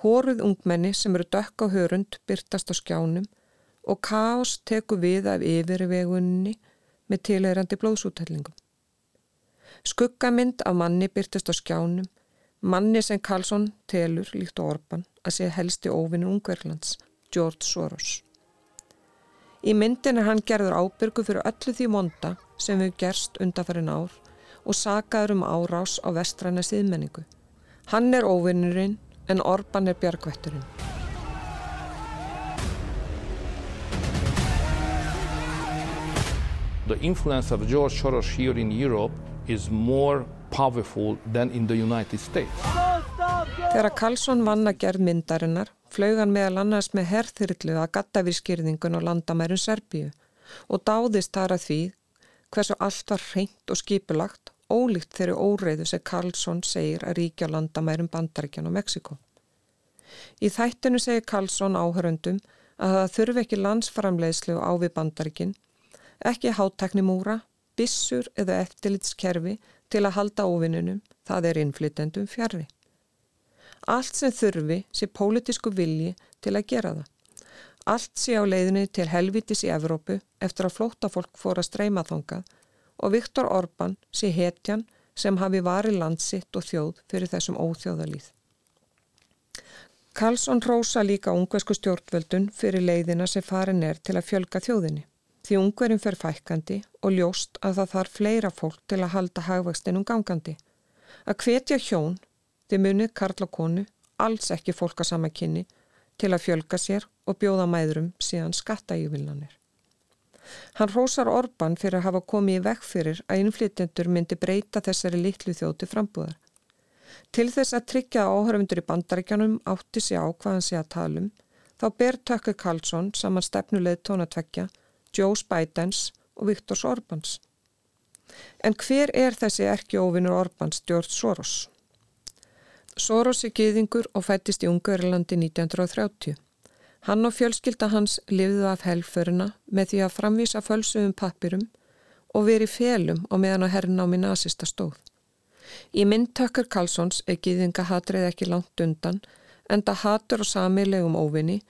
hóruð 0.04 0.44
ungmenni 0.46 0.94
sem 0.94 1.16
eru 1.16 1.26
dökk 1.36 1.64
á 1.64 1.68
hörund 1.76 2.20
byrtast 2.28 2.72
á 2.72 2.76
skjánum 2.80 3.26
og 3.88 4.02
kás 4.02 4.58
teku 4.66 5.00
við 5.02 5.30
af 5.34 5.42
yfirvegunni 5.42 6.58
með 7.08 7.24
tilegrandi 7.30 7.80
blóðsútellingum. 7.82 8.56
Skuggamind 9.88 10.62
af 10.66 10.76
manni 10.76 11.08
byrtast 11.08 11.50
á 11.50 11.54
skjánum 11.56 12.08
Manni 12.62 13.02
sem 13.02 13.20
Karlsson 13.20 13.68
telur 13.86 14.30
líkt 14.34 14.58
á 14.58 14.66
orban 14.66 15.04
að 15.22 15.36
sé 15.36 15.50
helsti 15.54 15.92
óvinni 15.94 16.26
Ungverðlands, 16.26 16.96
George 17.30 17.62
Soros. 17.62 18.24
Í 19.62 19.76
myndin 19.78 20.18
er 20.18 20.26
hann 20.26 20.42
gerður 20.42 20.74
ábyrgu 20.74 21.22
fyrir 21.28 21.46
öllu 21.46 21.74
því 21.78 21.88
monda 21.94 22.32
sem 22.58 22.82
við 22.82 22.96
gerst 23.04 23.38
undanferðin 23.46 23.94
ár 23.94 24.16
og 24.66 24.74
sagaður 24.74 25.36
um 25.36 25.46
árás 25.46 26.00
á 26.02 26.10
vestræna 26.18 26.66
síðmenningu. 26.66 27.28
Hann 27.94 28.10
er 28.18 28.26
óvinnurinn 28.26 28.98
en 29.28 29.42
orban 29.44 29.88
er 29.88 29.96
bjargvætturinn. 30.00 30.64
The 36.88 36.98
influence 37.02 37.52
of 37.52 37.68
George 37.68 38.00
Soros 38.00 38.30
here 38.38 38.60
in 38.60 38.72
Europe 38.72 39.14
is 39.48 39.70
more 39.70 40.26
powerful 40.52 41.18
than 41.34 41.52
in 41.52 41.68
the 41.68 41.76
United 41.76 42.20
States. 42.20 42.64
Þegar 43.58 43.92
Karlsson 44.00 44.46
vann 44.48 44.68
að 44.70 44.80
gerð 44.84 45.04
myndarinnar 45.04 45.74
flög 45.92 46.22
hann 46.22 46.32
meðal 46.32 46.64
annars 46.64 46.94
með 46.96 47.10
herþyrlu 47.12 47.76
að 47.82 47.92
gattavískýrningun 47.98 48.96
á 48.96 49.00
landamærum 49.04 49.60
Serbíu 49.60 50.14
og 50.72 50.84
dáðist 50.88 51.36
þar 51.36 51.58
að 51.58 51.66
því 51.66 51.80
hversu 52.56 52.78
allt 52.80 53.12
var 53.12 53.26
reynt 53.36 53.74
og 53.74 53.80
skipulagt 53.82 54.54
ólíkt 54.72 55.16
þeirri 55.16 55.36
óreiðu 55.36 55.86
sem 55.88 56.04
Karlsson 56.04 56.62
segir 56.66 57.06
að 57.08 57.18
ríkja 57.22 57.50
landamærum 57.52 58.10
Bandaríkjan 58.12 58.68
og 58.68 58.76
Mexiko. 58.76 59.18
Í 60.42 60.50
þættinu 60.52 61.00
segir 61.00 61.26
Karlsson 61.28 61.78
áhöröndum 61.80 62.40
að 62.78 62.96
það 62.96 63.14
þurfi 63.16 63.44
ekki 63.44 63.60
landsframleiðslu 63.62 64.58
á 64.60 64.72
við 64.82 64.94
Bandaríkin, 64.96 65.54
ekki 66.26 66.54
hátteknimúra, 66.58 67.42
bissur 67.78 68.28
eða 68.36 68.62
eftirlitskerfi 68.66 69.58
til 69.90 70.04
að 70.04 70.18
halda 70.18 70.48
óvinnunum, 70.50 71.02
það 71.28 71.52
er 71.52 71.62
innflytendum 71.64 72.28
fjari. 72.28 72.66
Allt 73.88 74.18
sem 74.20 74.34
þurfi 74.34 74.82
sé 74.92 75.08
pólitísku 75.08 75.72
vilji 75.72 76.16
til 76.44 76.58
að 76.58 76.68
gera 76.74 76.94
það. 76.98 77.12
Allt 77.88 78.20
sé 78.20 78.36
á 78.36 78.44
leiðinni 78.44 78.88
til 78.92 79.08
helvitis 79.08 79.64
í 79.64 79.72
Evrópu 79.72 80.18
eftir 80.44 80.68
að 80.68 80.76
flóta 80.76 81.08
fólk 81.08 81.38
fór 81.40 81.62
að 81.62 81.70
streyma 81.70 82.04
þongað 82.04 82.44
og 82.98 83.14
Viktor 83.14 83.50
Orban 83.54 83.98
sé 84.12 84.32
hetjan 84.34 84.86
sem 85.16 85.38
hafi 85.42 85.62
varið 85.66 86.00
landsitt 86.02 86.56
og 86.56 86.66
þjóð 86.70 87.04
fyrir 87.10 87.32
þessum 87.34 87.60
óþjóðalíð. 87.62 88.32
Karlsson 90.18 90.62
rósa 90.66 91.04
líka 91.06 91.34
ungversku 91.34 91.76
stjórnvöldun 91.78 92.50
fyrir 92.54 92.82
leiðina 92.82 93.28
sem 93.28 93.46
farin 93.46 93.84
er 93.84 94.02
til 94.02 94.18
að 94.18 94.28
fjölga 94.32 94.62
þjóðinni 94.66 95.06
því 95.48 95.58
ungverðin 95.62 96.02
fer 96.04 96.18
fækandi 96.20 96.78
og 97.06 97.14
ljóst 97.16 97.60
að 97.64 97.78
það 97.80 97.92
þarf 97.94 98.16
fleira 98.20 98.50
fólk 98.52 98.80
til 98.92 99.00
að 99.00 99.14
halda 99.14 99.44
hagvægstinum 99.48 100.04
gangandi. 100.08 100.58
Að 101.24 101.38
hvetja 101.44 101.78
hjón, 101.80 102.18
þið 102.68 102.84
munið 102.84 103.14
Karl 103.16 103.46
og 103.46 103.52
konu, 103.56 103.86
alls 104.20 104.52
ekki 104.52 104.76
fólk 104.76 105.04
að 105.04 105.12
sama 105.12 105.30
kynni, 105.32 105.64
til 106.20 106.34
að 106.34 106.44
fjölga 106.48 106.80
sér 106.82 107.08
og 107.30 107.40
bjóða 107.40 107.68
mæðurum 107.70 108.12
síðan 108.20 108.56
skattaívillanir. 108.58 109.54
Hann 110.80 110.92
rósar 110.94 111.30
Orban 111.32 111.78
fyrir 111.80 112.00
að 112.00 112.08
hafa 112.08 112.22
komið 112.34 112.60
í 112.60 112.64
vekk 112.68 112.84
fyrir 112.86 113.22
að 113.28 113.44
innflytjendur 113.44 114.12
myndi 114.12 114.38
breyta 114.40 114.84
þessari 114.84 115.22
litlu 115.22 115.56
þjóti 115.58 115.90
frambúðar. 115.90 116.38
Til 117.32 117.50
þess 117.52 117.76
að 117.76 117.88
tryggja 117.92 118.28
áhörfundur 118.28 118.82
í 118.82 118.86
bandaríkjanum 118.88 119.60
átti 119.74 120.04
sig 120.04 120.20
á 120.20 120.28
hvað 120.28 120.58
hann 120.58 120.66
sé 120.68 120.78
að 120.80 120.92
talum, 120.96 121.32
þá 121.80 121.88
ber 122.00 122.20
Tökkur 122.30 122.58
Karlsson 122.64 123.12
saman 123.16 123.46
stefnuleið 123.46 124.04
tónatveggja 124.10 124.68
Joe 125.18 125.36
Bidens 125.50 126.12
og 126.36 126.52
Viktors 126.52 126.86
Orbans. 126.86 127.38
En 128.64 128.76
hver 128.76 129.12
er 129.16 129.38
þessi 129.38 129.66
erki 129.68 130.00
óvinnur 130.00 130.36
Orbans, 130.36 130.82
George 130.88 131.14
Soros? 131.14 131.70
Soros 132.98 133.44
er 133.46 133.54
giðingur 133.54 134.10
og 134.14 134.26
fættist 134.26 134.66
í 134.66 134.70
Ungverðurlandi 134.72 135.38
1930. 135.38 136.36
Hann 137.08 137.24
og 137.24 137.32
fjölskylda 137.32 137.88
hans 137.94 138.18
lifðu 138.28 138.66
af 138.68 138.82
helgföruna 138.84 139.54
með 139.72 139.92
því 139.92 140.00
að 140.04 140.16
framvísa 140.18 140.60
fölsuðum 140.60 141.14
pappirum 141.16 141.62
og 142.36 142.48
veri 142.50 142.68
félum 142.68 143.22
og 143.30 143.40
meðan 143.40 143.64
á 143.64 143.72
herrnámi 143.72 144.20
nazista 144.20 144.68
stóð. 144.68 144.98
Í 145.96 146.04
myndtökkur 146.04 146.68
Karlssons 146.68 147.22
er 147.28 147.40
giðingahatrið 147.40 148.28
ekki 148.28 148.50
langt 148.52 148.84
undan 148.84 149.22
en 149.72 149.84
það 149.88 150.02
hatur 150.04 150.44
og 150.44 150.50
samilegum 150.50 151.16
óvinni 151.16 151.62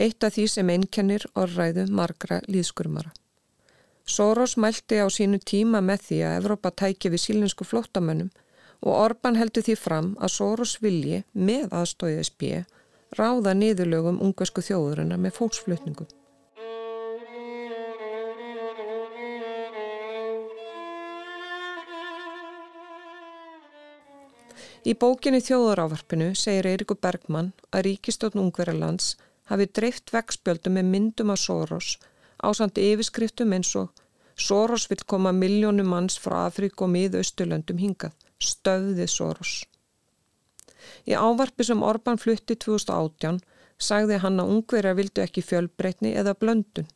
eitt 0.00 0.24
af 0.24 0.32
því 0.36 0.46
sem 0.54 0.72
einkennir 0.72 1.28
orðræðu 1.36 1.86
margra 1.92 2.40
líðskurmara. 2.48 3.12
Soros 4.06 4.56
mælti 4.56 5.00
á 5.02 5.06
sínu 5.12 5.42
tíma 5.44 5.82
með 5.84 6.08
því 6.08 6.22
að 6.24 6.38
Evrópa 6.40 6.72
tæki 6.72 7.12
við 7.12 7.24
sílinsku 7.26 7.68
flóttamönnum 7.68 8.32
og 8.80 8.92
Orban 8.96 9.36
heldur 9.36 9.64
því 9.66 9.76
fram 9.76 10.10
að 10.20 10.34
Soros 10.38 10.76
vilji 10.80 11.24
með 11.32 11.68
aðstóðið 11.74 12.28
spjö 12.30 12.64
ráða 13.14 13.54
niðurlögum 13.54 14.18
ungversku 14.24 14.64
þjóðurinnar 14.66 15.20
með 15.22 15.36
fólksflutningum. 15.38 16.08
Í 24.86 24.92
bókinni 24.94 25.40
Þjóðarávarpinu 25.42 26.32
segir 26.38 26.68
Eirikur 26.70 26.98
Bergmann 27.02 27.54
að 27.74 27.88
ríkistofn 27.88 28.42
Ungverðarlands 28.42 29.16
hafi 29.50 29.66
dreift 29.66 30.12
vegspjöldum 30.14 30.78
með 30.78 30.92
myndum 30.92 31.32
af 31.34 31.42
Soros 31.42 31.96
ásandi 32.42 32.84
yfirskriftum 32.92 33.54
eins 33.56 33.72
og 33.80 34.02
Soros 34.36 34.84
vil 34.90 35.00
koma 35.08 35.32
miljónum 35.32 35.88
manns 35.88 36.18
frá 36.20 36.42
Afrík 36.44 36.82
og 36.84 36.92
miðausturlöndum 36.92 37.78
hingað, 37.80 38.12
stöðið 38.36 39.08
Soros. 39.08 39.52
Í 41.06 41.14
ávarpi 41.14 41.66
sem 41.66 41.82
Orban 41.82 42.20
flutti 42.20 42.56
2018 42.66 43.40
sagði 43.78 44.20
hann 44.22 44.40
að 44.40 44.52
ungverjar 44.54 44.96
vildu 44.96 45.24
ekki 45.24 45.44
fjölbreytni 45.44 46.14
eða 46.16 46.36
blöndun. 46.38 46.88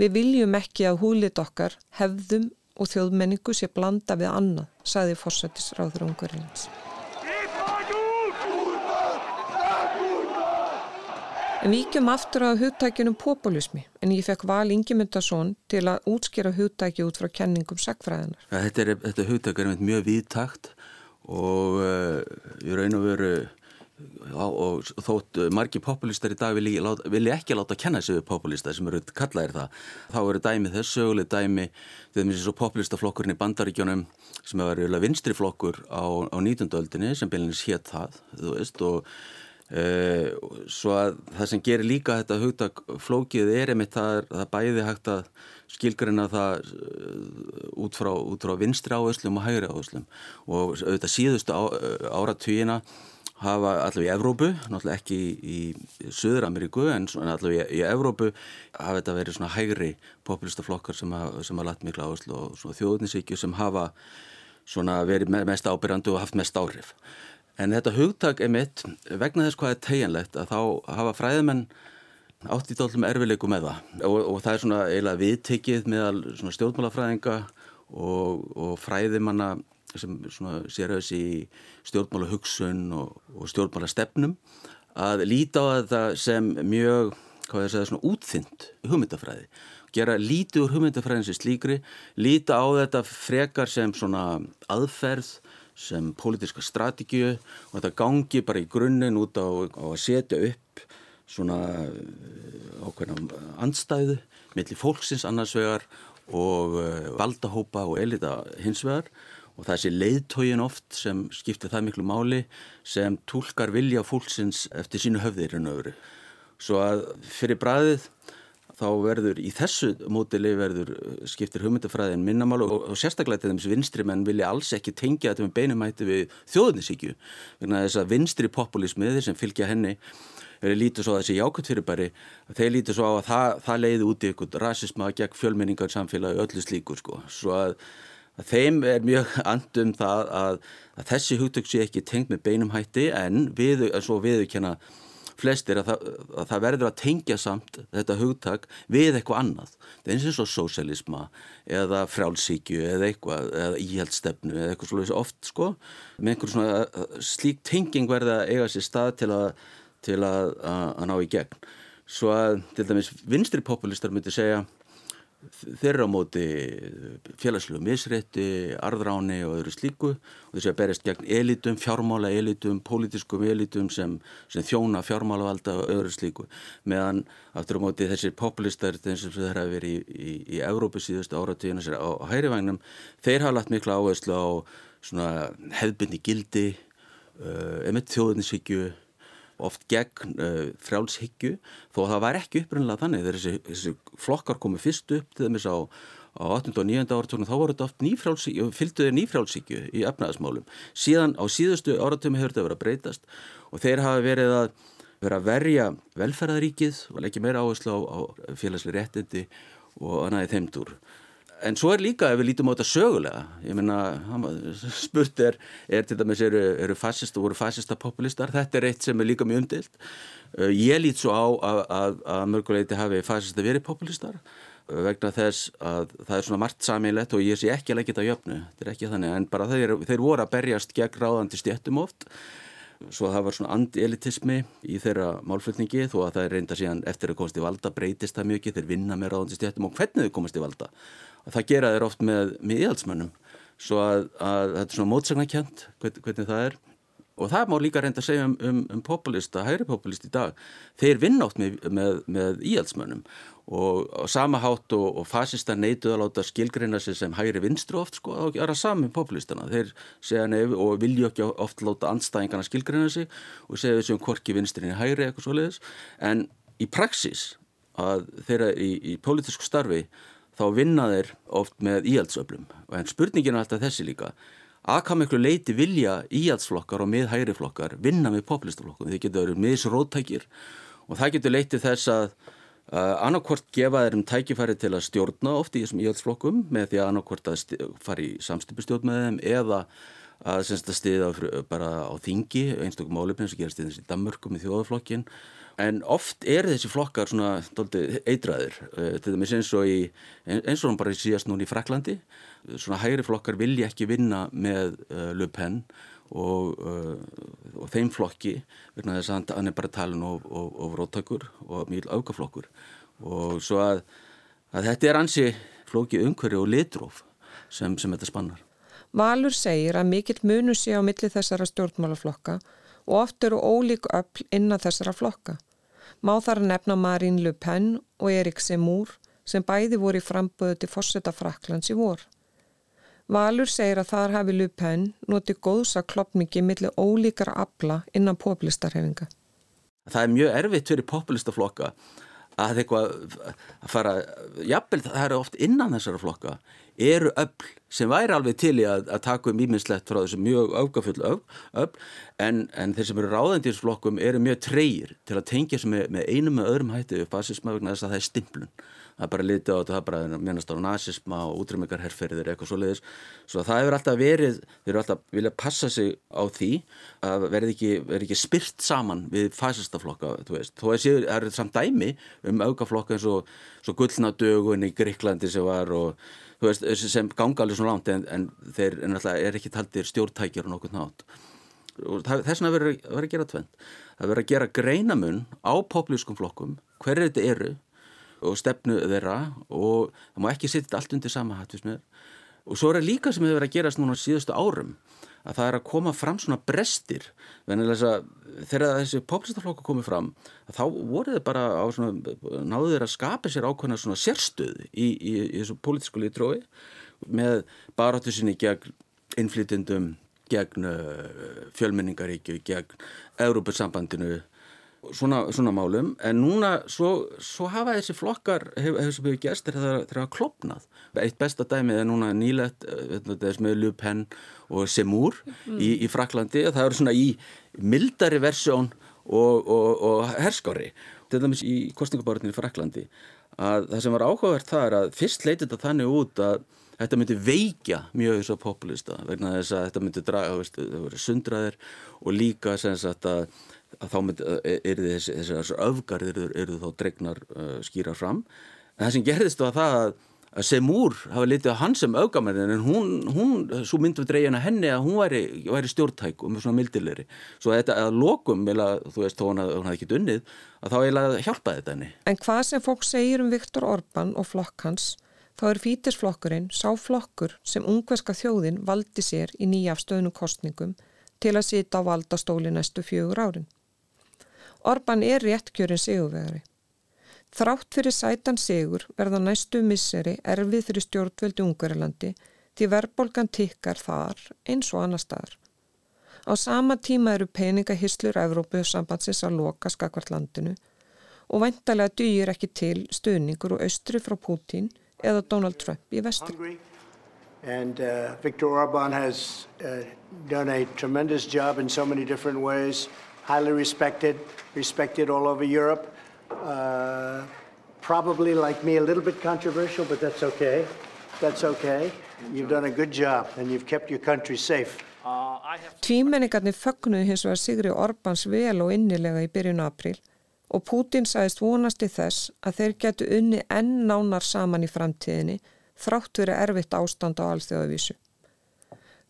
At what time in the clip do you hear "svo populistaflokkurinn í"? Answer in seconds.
32.46-33.38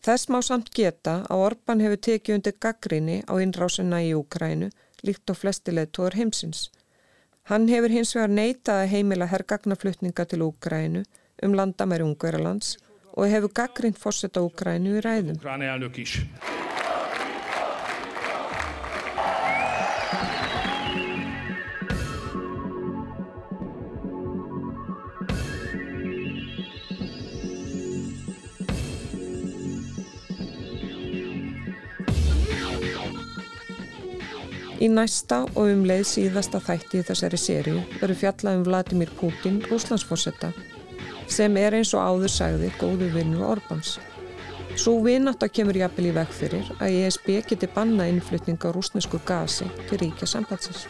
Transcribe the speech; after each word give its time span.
Þess 0.03 0.27
má 0.27 0.41
samt 0.43 0.73
geta 0.75 1.21
að 1.31 1.41
Orban 1.45 1.79
hefur 1.79 1.99
tekið 2.07 2.35
undir 2.35 2.55
gaggrinni 2.59 3.21
á 3.23 3.39
innrásina 3.39 4.01
í 4.03 4.09
Úkrænu 4.17 4.67
líkt 5.07 5.31
á 5.31 5.33
flestileg 5.33 5.93
tóður 5.95 6.17
heimsins. 6.19 6.65
Hann 7.47 7.69
hefur 7.71 7.91
hins 7.91 8.11
vegar 8.15 8.33
neitað 8.35 8.81
að 8.81 8.91
heimila 8.97 9.29
herrgagnaflutninga 9.31 10.27
til 10.27 10.43
Úkrænu 10.43 11.05
um 11.47 11.55
landamæri 11.55 12.03
Ungverðarlands 12.03 12.75
og 13.15 13.31
hefur 13.31 13.55
gaggrind 13.61 13.99
fórsetta 13.99 14.43
Úkrænu 14.43 14.97
í 14.99 15.05
ræðum. 15.07 15.39
Í 34.83 34.89
næsta 34.91 35.45
og 35.55 35.69
um 35.71 35.85
leið 35.87 36.01
síðasta 36.09 36.59
þætti 36.59 36.99
í 36.99 37.03
þessari 37.07 37.37
sériu 37.39 37.81
verður 38.01 38.17
fjallað 38.19 38.57
um 38.57 38.63
Vladimir 38.67 39.11
Putin, 39.15 39.61
rúslandsforsetta, 39.69 40.49
sem 41.31 41.55
er 41.61 41.77
eins 41.77 41.93
og 41.95 42.03
áður 42.03 42.33
sagði 42.33 42.71
góðu 42.81 43.07
vinnur 43.13 43.45
Orbáns. 43.53 43.93
Svo 44.75 44.97
vinnátt 45.05 45.45
að 45.45 45.53
kemur 45.55 45.79
jafnvel 45.79 46.09
í 46.09 46.13
veg 46.17 46.35
fyrir 46.35 46.73
að 46.79 46.97
ESB 46.99 47.29
geti 47.53 47.69
banna 47.71 48.09
innflutninga 48.11 48.73
rúsnesku 48.75 49.21
gasi 49.23 49.69
til 49.87 50.01
ríkja 50.01 50.27
sambandsins. 50.27 50.87